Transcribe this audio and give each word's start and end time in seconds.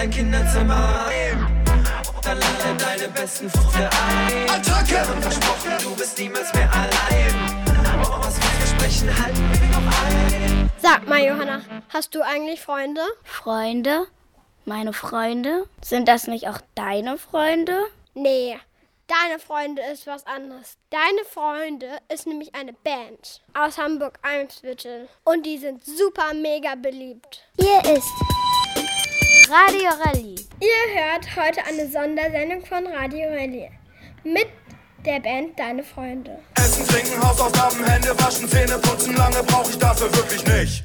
dein 0.00 0.10
Kinderzimmer. 0.10 1.10
Dann 2.22 2.38
lade 2.38 2.76
deine 2.78 3.08
besten 3.08 3.50
Freunde 3.50 3.90
ein. 4.08 4.48
Attacke! 4.48 5.12
Und 5.12 5.22
versprochen, 5.22 5.70
du 5.82 5.94
bist 5.96 6.18
niemals 6.18 6.52
mehr 6.54 6.70
allein. 6.72 7.64
Oh, 8.02 8.18
was 8.22 8.36
wir 8.36 8.50
versprechen, 8.66 9.22
halten 9.22 9.50
wir 9.52 9.68
noch 9.68 10.06
ein. 10.06 10.70
Sag 10.78 11.06
mal, 11.06 11.22
Johanna, 11.22 11.60
hast 11.90 12.14
du 12.14 12.22
eigentlich 12.22 12.62
Freunde? 12.62 13.02
Freunde? 13.24 14.06
Meine 14.64 14.94
Freunde? 14.94 15.66
Sind 15.82 16.08
das 16.08 16.26
nicht 16.26 16.48
auch 16.48 16.60
deine 16.74 17.18
Freunde? 17.18 17.78
Nee, 18.14 18.58
deine 19.06 19.38
Freunde 19.38 19.82
ist 19.92 20.06
was 20.06 20.26
anderes. 20.26 20.78
Deine 20.88 21.24
Freunde 21.30 21.98
ist 22.10 22.26
nämlich 22.26 22.54
eine 22.54 22.72
Band 22.72 23.42
aus 23.52 23.76
Hamburg-Eimsbüttel. 23.76 25.08
Und 25.24 25.44
die 25.44 25.58
sind 25.58 25.84
super 25.84 26.32
mega 26.32 26.74
beliebt. 26.74 27.42
Hier 27.58 27.80
ist 27.94 28.08
Radio 29.30 29.90
Rallye. 30.04 30.34
Ihr 30.60 31.00
hört 31.00 31.36
heute 31.36 31.64
eine 31.64 31.88
Sondersendung 31.88 32.66
von 32.66 32.84
Radio 32.86 33.28
Rallye 33.28 33.70
mit 34.24 34.48
der 35.06 35.20
Band 35.20 35.56
Deine 35.56 35.84
Freunde. 35.84 36.38
Essen, 36.56 36.84
trinken, 36.88 37.22
Hausaufgaben, 37.22 37.84
Hände 37.84 38.18
waschen, 38.18 38.48
Zähne 38.48 38.78
putzen, 38.78 39.14
lange 39.14 39.42
brauche 39.44 39.70
ich 39.70 39.78
dafür 39.78 40.12
wirklich 40.16 40.44
nicht. 40.46 40.84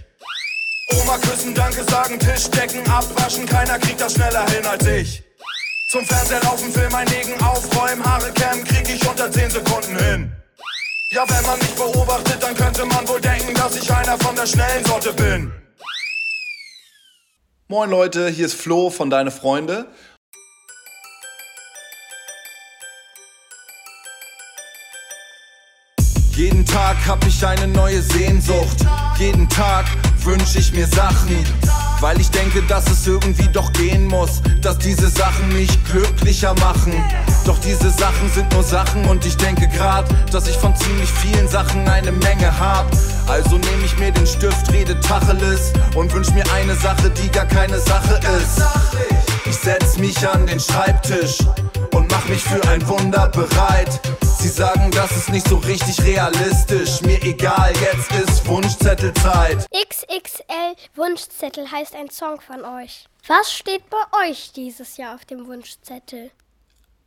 Oma 0.94 1.17
küssen, 1.17 1.55
Danke 1.55 1.84
sagen, 1.86 2.20
Tisch 2.20 2.48
decken, 2.52 2.88
abwaschen, 2.88 3.48
keiner 3.48 3.80
kriegt 3.80 4.00
das 4.00 4.13
schneller 4.13 4.48
hin 4.52 4.66
als 4.66 4.86
ich. 4.86 5.23
Zum 5.89 6.05
Fernseher 6.05 6.41
laufen, 6.44 6.72
Film 6.72 6.94
einlegen, 6.94 7.41
aufräumen, 7.41 8.05
Haare 8.05 8.31
kämmen, 8.31 8.64
krieg 8.64 8.88
ich 8.88 9.09
unter 9.09 9.31
10 9.31 9.50
Sekunden 9.50 9.98
hin. 9.98 10.31
Ja, 11.09 11.25
wenn 11.27 11.45
man 11.48 11.58
mich 11.58 11.73
beobachtet, 11.73 12.44
dann 12.44 12.55
könnte 12.55 12.86
man 12.86 13.08
wohl 13.08 13.22
denken, 13.22 13.55
dass 13.55 13.75
ich 13.75 13.91
einer 13.91 14.20
von 14.20 14.36
der 14.36 14.45
schnellen 14.45 14.86
Sorte 14.86 15.14
bin. 15.14 15.65
Moin 17.68 17.90
Leute, 17.90 18.30
hier 18.30 18.46
ist 18.46 18.54
Flo 18.54 18.92
von 18.92 19.10
Deine 19.10 19.32
Freunde. 19.32 19.88
Jeden 26.36 26.64
Tag 26.67 26.95
hab 27.08 27.26
ich 27.26 27.44
eine 27.44 27.67
neue 27.67 28.04
Sehnsucht. 28.04 28.86
Jeden 29.17 29.50
Tag 29.50 29.88
wünsch 30.23 30.56
ich 30.56 30.73
mir 30.73 30.86
Sachen. 30.86 31.44
Weil 32.02 32.20
ich 32.20 32.30
denke, 32.30 32.62
dass 32.64 32.90
es 32.90 33.08
irgendwie 33.08 33.48
doch 33.48 33.72
gehen 33.74 34.08
muss, 34.08 34.42
dass 34.62 34.78
diese 34.78 35.10
Sachen 35.10 35.48
mich 35.54 35.70
glücklicher 35.86 36.54
machen. 36.56 36.94
Doch 37.46 37.58
diese 37.60 37.90
Sachen 37.90 38.30
sind 38.34 38.52
nur 38.54 38.64
Sachen 38.64 39.06
und 39.06 39.26
ich 39.26 39.38
denke 39.38 39.68
grad, 39.68 40.06
dass 40.32 40.48
ich 40.48 40.58
von 40.58 40.76
ziemlich 40.76 41.10
vielen 41.10 41.48
Sachen 41.48 41.88
eine 41.88 42.12
Menge 42.12 42.60
hab. 42.60 42.86
Also 43.28 43.58
nehme 43.58 43.86
ich 43.86 43.98
mir 43.98 44.12
den 44.12 44.28
Stift, 44.28 44.72
rede 44.72 45.00
Tacheles 45.00 45.73
und 45.96 46.14
wünsch 46.14 46.32
mir 46.32 46.44
eine 46.54 46.76
Sache, 46.76 47.10
die 47.10 47.30
gar 47.30 47.46
keine 47.46 47.80
Sache 47.80 48.20
ist. 48.38 48.62
Ich 49.46 49.56
setz 49.56 49.98
mich 49.98 50.28
an 50.28 50.46
den 50.46 50.60
Schreibtisch 50.60 51.40
und 51.94 52.12
mach 52.12 52.28
mich 52.28 52.44
für 52.44 52.62
ein 52.68 52.86
Wunder 52.88 53.30
bereit. 53.30 54.00
Sie 54.46 54.52
sagen, 54.52 54.92
das 54.92 55.10
ist 55.18 55.30
nicht 55.30 55.48
so 55.48 55.58
richtig 55.58 56.00
realistisch. 56.06 57.02
Mir 57.02 57.20
egal, 57.24 57.74
jetzt 57.82 58.12
ist 58.12 58.46
Wunschzettelzeit. 58.46 59.66
XXL 59.74 60.76
Wunschzettel 60.94 61.72
heißt 61.72 61.96
ein 61.96 62.12
Song 62.12 62.40
von 62.40 62.64
euch. 62.64 63.08
Was 63.26 63.52
steht 63.52 63.82
bei 63.90 64.30
euch 64.30 64.52
dieses 64.52 64.98
Jahr 64.98 65.16
auf 65.16 65.26
dem 65.26 65.48
Wunschzettel? 65.48 66.30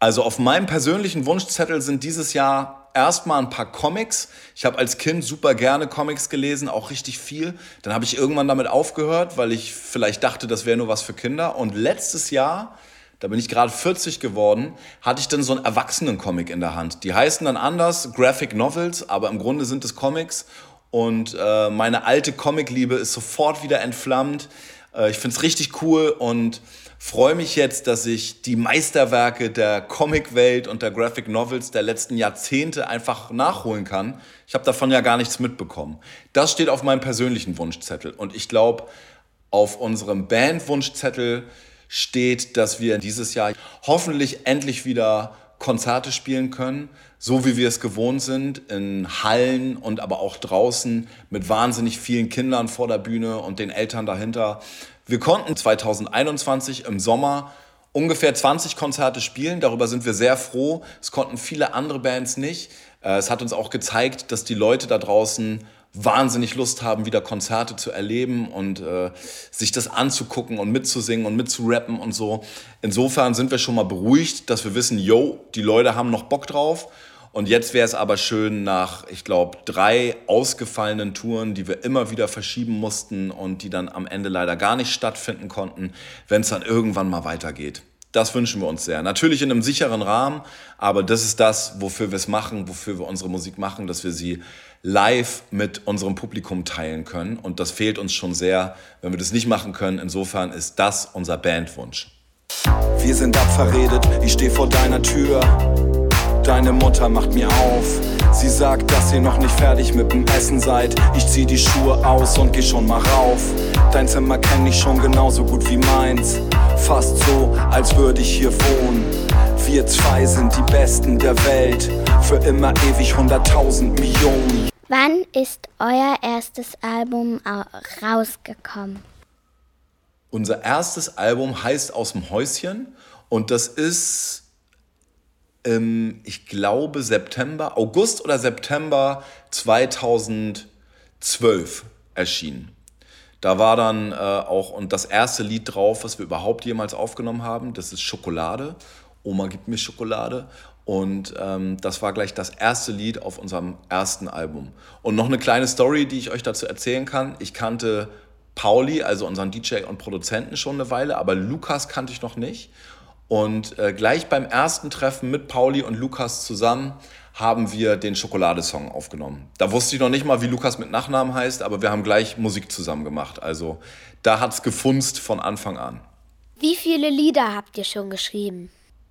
Also 0.00 0.24
auf 0.24 0.40
meinem 0.40 0.66
persönlichen 0.66 1.26
Wunschzettel 1.26 1.80
sind 1.80 2.02
dieses 2.02 2.32
Jahr 2.32 2.90
erstmal 2.92 3.40
ein 3.40 3.50
paar 3.50 3.70
Comics. 3.70 4.30
Ich 4.56 4.64
habe 4.64 4.76
als 4.76 4.98
Kind 4.98 5.22
super 5.22 5.54
gerne 5.54 5.86
Comics 5.86 6.30
gelesen, 6.30 6.68
auch 6.68 6.90
richtig 6.90 7.20
viel. 7.20 7.56
Dann 7.82 7.94
habe 7.94 8.04
ich 8.04 8.16
irgendwann 8.18 8.48
damit 8.48 8.66
aufgehört, 8.66 9.36
weil 9.36 9.52
ich 9.52 9.72
vielleicht 9.74 10.24
dachte, 10.24 10.48
das 10.48 10.66
wäre 10.66 10.76
nur 10.76 10.88
was 10.88 11.02
für 11.02 11.14
Kinder. 11.14 11.54
Und 11.54 11.76
letztes 11.76 12.32
Jahr 12.32 12.76
da 13.20 13.28
bin 13.28 13.38
ich 13.38 13.48
gerade 13.48 13.72
40 13.72 14.20
geworden, 14.20 14.74
hatte 15.02 15.20
ich 15.20 15.28
dann 15.28 15.42
so 15.42 15.52
einen 15.54 15.64
Erwachsenen-Comic 15.64 16.50
in 16.50 16.60
der 16.60 16.76
Hand. 16.76 17.02
Die 17.02 17.14
heißen 17.14 17.44
dann 17.44 17.56
anders, 17.56 18.12
Graphic 18.12 18.54
Novels, 18.54 19.08
aber 19.08 19.28
im 19.28 19.38
Grunde 19.38 19.64
sind 19.64 19.84
es 19.84 19.94
Comics. 19.96 20.46
Und 20.90 21.36
äh, 21.38 21.68
meine 21.68 22.04
alte 22.04 22.32
Comic-Liebe 22.32 22.94
ist 22.94 23.12
sofort 23.12 23.62
wieder 23.62 23.80
entflammt. 23.80 24.48
Äh, 24.94 25.10
ich 25.10 25.18
finde 25.18 25.36
es 25.36 25.42
richtig 25.42 25.82
cool 25.82 26.10
und 26.10 26.62
freue 26.98 27.34
mich 27.34 27.56
jetzt, 27.56 27.88
dass 27.88 28.06
ich 28.06 28.42
die 28.42 28.56
Meisterwerke 28.56 29.50
der 29.50 29.80
Comic-Welt 29.80 30.68
und 30.68 30.82
der 30.82 30.90
Graphic 30.90 31.28
Novels 31.28 31.70
der 31.72 31.82
letzten 31.82 32.16
Jahrzehnte 32.16 32.88
einfach 32.88 33.30
nachholen 33.30 33.84
kann. 33.84 34.20
Ich 34.46 34.54
habe 34.54 34.64
davon 34.64 34.90
ja 34.90 35.00
gar 35.00 35.16
nichts 35.16 35.40
mitbekommen. 35.40 35.98
Das 36.32 36.52
steht 36.52 36.68
auf 36.68 36.82
meinem 36.84 37.00
persönlichen 37.00 37.58
Wunschzettel. 37.58 38.12
Und 38.12 38.34
ich 38.34 38.48
glaube, 38.48 38.84
auf 39.50 39.76
unserem 39.76 40.28
Band-Wunschzettel 40.28 41.44
steht, 41.88 42.56
dass 42.56 42.80
wir 42.80 42.98
dieses 42.98 43.34
Jahr 43.34 43.52
hoffentlich 43.82 44.46
endlich 44.46 44.84
wieder 44.84 45.34
Konzerte 45.58 46.12
spielen 46.12 46.50
können, 46.50 46.88
so 47.18 47.44
wie 47.44 47.56
wir 47.56 47.66
es 47.66 47.80
gewohnt 47.80 48.22
sind, 48.22 48.58
in 48.70 49.08
Hallen 49.24 49.76
und 49.76 50.00
aber 50.00 50.20
auch 50.20 50.36
draußen 50.36 51.08
mit 51.30 51.48
wahnsinnig 51.48 51.98
vielen 51.98 52.28
Kindern 52.28 52.68
vor 52.68 52.86
der 52.86 52.98
Bühne 52.98 53.38
und 53.38 53.58
den 53.58 53.70
Eltern 53.70 54.06
dahinter. 54.06 54.60
Wir 55.06 55.18
konnten 55.18 55.56
2021 55.56 56.84
im 56.84 57.00
Sommer 57.00 57.52
ungefähr 57.92 58.34
20 58.34 58.76
Konzerte 58.76 59.20
spielen. 59.20 59.60
Darüber 59.60 59.88
sind 59.88 60.04
wir 60.04 60.14
sehr 60.14 60.36
froh. 60.36 60.84
Es 61.00 61.10
konnten 61.10 61.38
viele 61.38 61.74
andere 61.74 61.98
Bands 61.98 62.36
nicht. 62.36 62.70
Äh, 63.00 63.16
es 63.16 63.30
hat 63.30 63.42
uns 63.42 63.52
auch 63.52 63.70
gezeigt, 63.70 64.30
dass 64.30 64.44
die 64.44 64.54
Leute 64.54 64.86
da 64.86 64.98
draußen 64.98 65.64
wahnsinnig 66.04 66.54
Lust 66.54 66.82
haben, 66.82 67.06
wieder 67.06 67.20
Konzerte 67.20 67.76
zu 67.76 67.90
erleben 67.90 68.48
und 68.48 68.80
äh, 68.80 69.10
sich 69.50 69.72
das 69.72 69.88
anzugucken 69.88 70.58
und 70.58 70.70
mitzusingen 70.70 71.26
und 71.26 71.36
mitzurappen 71.36 71.98
und 71.98 72.12
so. 72.12 72.44
Insofern 72.82 73.34
sind 73.34 73.50
wir 73.50 73.58
schon 73.58 73.74
mal 73.74 73.84
beruhigt, 73.84 74.48
dass 74.50 74.64
wir 74.64 74.74
wissen, 74.74 74.98
yo, 74.98 75.44
die 75.54 75.62
Leute 75.62 75.94
haben 75.94 76.10
noch 76.10 76.24
Bock 76.24 76.46
drauf. 76.46 76.88
Und 77.32 77.48
jetzt 77.48 77.74
wäre 77.74 77.84
es 77.84 77.94
aber 77.94 78.16
schön 78.16 78.64
nach, 78.64 79.06
ich 79.10 79.22
glaube, 79.22 79.58
drei 79.64 80.16
ausgefallenen 80.26 81.14
Touren, 81.14 81.54
die 81.54 81.68
wir 81.68 81.84
immer 81.84 82.10
wieder 82.10 82.26
verschieben 82.26 82.80
mussten 82.80 83.30
und 83.30 83.62
die 83.62 83.70
dann 83.70 83.88
am 83.88 84.06
Ende 84.06 84.28
leider 84.28 84.56
gar 84.56 84.76
nicht 84.76 84.92
stattfinden 84.92 85.48
konnten, 85.48 85.92
wenn 86.26 86.40
es 86.40 86.48
dann 86.48 86.62
irgendwann 86.62 87.10
mal 87.10 87.24
weitergeht. 87.24 87.82
Das 88.12 88.34
wünschen 88.34 88.62
wir 88.62 88.68
uns 88.68 88.86
sehr. 88.86 89.02
Natürlich 89.02 89.42
in 89.42 89.50
einem 89.50 89.60
sicheren 89.62 90.00
Rahmen, 90.00 90.40
aber 90.78 91.02
das 91.02 91.24
ist 91.24 91.40
das, 91.40 91.74
wofür 91.80 92.10
wir 92.10 92.16
es 92.16 92.26
machen, 92.26 92.66
wofür 92.66 92.98
wir 92.98 93.06
unsere 93.06 93.28
Musik 93.28 93.58
machen, 93.58 93.86
dass 93.86 94.02
wir 94.02 94.12
sie 94.12 94.42
live 94.82 95.42
mit 95.50 95.86
unserem 95.86 96.14
Publikum 96.14 96.64
teilen 96.64 97.04
können. 97.04 97.36
Und 97.36 97.60
das 97.60 97.70
fehlt 97.70 97.98
uns 97.98 98.14
schon 98.14 98.34
sehr, 98.34 98.76
wenn 99.02 99.12
wir 99.12 99.18
das 99.18 99.32
nicht 99.32 99.46
machen 99.46 99.72
können. 99.72 99.98
Insofern 99.98 100.52
ist 100.52 100.78
das 100.78 101.06
unser 101.12 101.36
Bandwunsch. 101.36 102.08
Wir 103.00 103.14
sind 103.14 103.36
abverredet, 103.36 104.08
ich 104.22 104.32
stehe 104.32 104.50
vor 104.50 104.68
deiner 104.68 105.02
Tür. 105.02 105.40
Deine 106.44 106.72
Mutter 106.72 107.10
macht 107.10 107.34
mir 107.34 107.48
auf. 107.48 108.00
Sie 108.32 108.48
sagt, 108.48 108.90
dass 108.90 109.12
ihr 109.12 109.20
noch 109.20 109.36
nicht 109.36 109.50
fertig 109.50 109.94
mit 109.94 110.10
dem 110.12 110.24
Essen 110.28 110.60
seid. 110.60 110.94
Ich 111.14 111.26
zieh 111.26 111.44
die 111.44 111.58
Schuhe 111.58 111.94
aus 112.06 112.38
und 112.38 112.54
geh 112.54 112.62
schon 112.62 112.86
mal 112.86 113.00
rauf. 113.00 113.42
Dein 113.92 114.08
Zimmer 114.08 114.38
kenn 114.38 114.66
ich 114.66 114.78
schon 114.78 114.98
genauso 114.98 115.44
gut 115.44 115.68
wie 115.68 115.76
meins. 115.76 116.38
Fast 116.78 117.18
so, 117.18 117.52
als 117.70 117.94
würde 117.96 118.20
ich 118.20 118.38
hier 118.38 118.52
wohnen. 118.52 119.04
Wir 119.66 119.86
zwei 119.86 120.24
sind 120.24 120.56
die 120.56 120.62
Besten 120.72 121.18
der 121.18 121.36
Welt. 121.44 121.90
Für 122.22 122.36
immer 122.36 122.72
ewig 122.88 123.16
hunderttausend 123.16 123.98
Millionen. 123.98 124.70
Wann 124.88 125.24
ist 125.34 125.68
euer 125.78 126.16
erstes 126.22 126.72
Album 126.80 127.40
rausgekommen? 128.02 129.02
Unser 130.30 130.64
erstes 130.64 131.18
Album 131.18 131.62
heißt 131.62 131.92
Aus 131.92 132.12
dem 132.12 132.30
Häuschen 132.30 132.96
und 133.28 133.50
das 133.50 133.68
ist, 133.68 134.44
ähm, 135.64 136.22
ich 136.24 136.46
glaube, 136.46 137.02
September, 137.02 137.76
August 137.76 138.24
oder 138.24 138.38
September 138.38 139.22
2012 139.50 141.84
erschienen. 142.14 142.77
Da 143.40 143.58
war 143.58 143.76
dann 143.76 144.12
äh, 144.12 144.14
auch 144.14 144.70
und 144.70 144.92
das 144.92 145.04
erste 145.04 145.42
Lied 145.42 145.74
drauf, 145.74 146.02
was 146.04 146.18
wir 146.18 146.26
überhaupt 146.26 146.64
jemals 146.64 146.94
aufgenommen 146.94 147.42
haben, 147.42 147.72
das 147.72 147.92
ist 147.92 148.00
Schokolade. 148.00 148.74
Oma 149.22 149.46
gibt 149.46 149.68
mir 149.68 149.78
Schokolade. 149.78 150.48
Und 150.84 151.34
ähm, 151.38 151.76
das 151.82 152.00
war 152.00 152.14
gleich 152.14 152.32
das 152.32 152.48
erste 152.48 152.92
Lied 152.92 153.20
auf 153.20 153.38
unserem 153.38 153.76
ersten 153.90 154.26
Album. 154.26 154.72
Und 155.02 155.16
noch 155.16 155.26
eine 155.26 155.38
kleine 155.38 155.68
Story, 155.68 156.06
die 156.06 156.18
ich 156.18 156.30
euch 156.30 156.42
dazu 156.42 156.66
erzählen 156.66 157.04
kann. 157.04 157.36
Ich 157.40 157.52
kannte 157.52 158.08
Pauli, 158.54 159.02
also 159.02 159.26
unseren 159.26 159.50
DJ 159.50 159.84
und 159.84 159.98
Produzenten, 159.98 160.56
schon 160.56 160.76
eine 160.76 160.90
Weile, 160.90 161.18
aber 161.18 161.34
Lukas 161.34 161.88
kannte 161.88 162.12
ich 162.12 162.22
noch 162.22 162.36
nicht. 162.36 162.70
Und 163.28 163.78
äh, 163.78 163.92
gleich 163.92 164.28
beim 164.28 164.46
ersten 164.46 164.88
Treffen 164.88 165.30
mit 165.30 165.46
Pauli 165.46 165.82
und 165.82 165.94
Lukas 165.94 166.46
zusammen 166.46 166.94
haben 167.38 167.70
wir 167.72 167.96
den 167.96 168.16
Schokoladesong 168.16 168.90
aufgenommen. 168.90 169.48
Da 169.58 169.70
wusste 169.70 169.94
ich 169.94 170.00
noch 170.00 170.08
nicht 170.08 170.24
mal, 170.24 170.42
wie 170.42 170.48
Lukas 170.48 170.78
mit 170.78 170.90
Nachnamen 170.90 171.34
heißt, 171.34 171.62
aber 171.62 171.80
wir 171.82 171.90
haben 171.90 172.02
gleich 172.02 172.36
Musik 172.36 172.72
zusammen 172.72 173.04
gemacht. 173.04 173.40
Also 173.42 173.78
da 174.22 174.40
hat 174.40 174.52
es 174.52 174.62
gefunzt 174.62 175.20
von 175.20 175.38
Anfang 175.38 175.78
an. 175.78 176.00
Wie 176.58 176.74
viele 176.74 177.08
Lieder 177.08 177.54
habt 177.54 177.78
ihr 177.78 177.84
schon 177.84 178.10
geschrieben? 178.10 178.70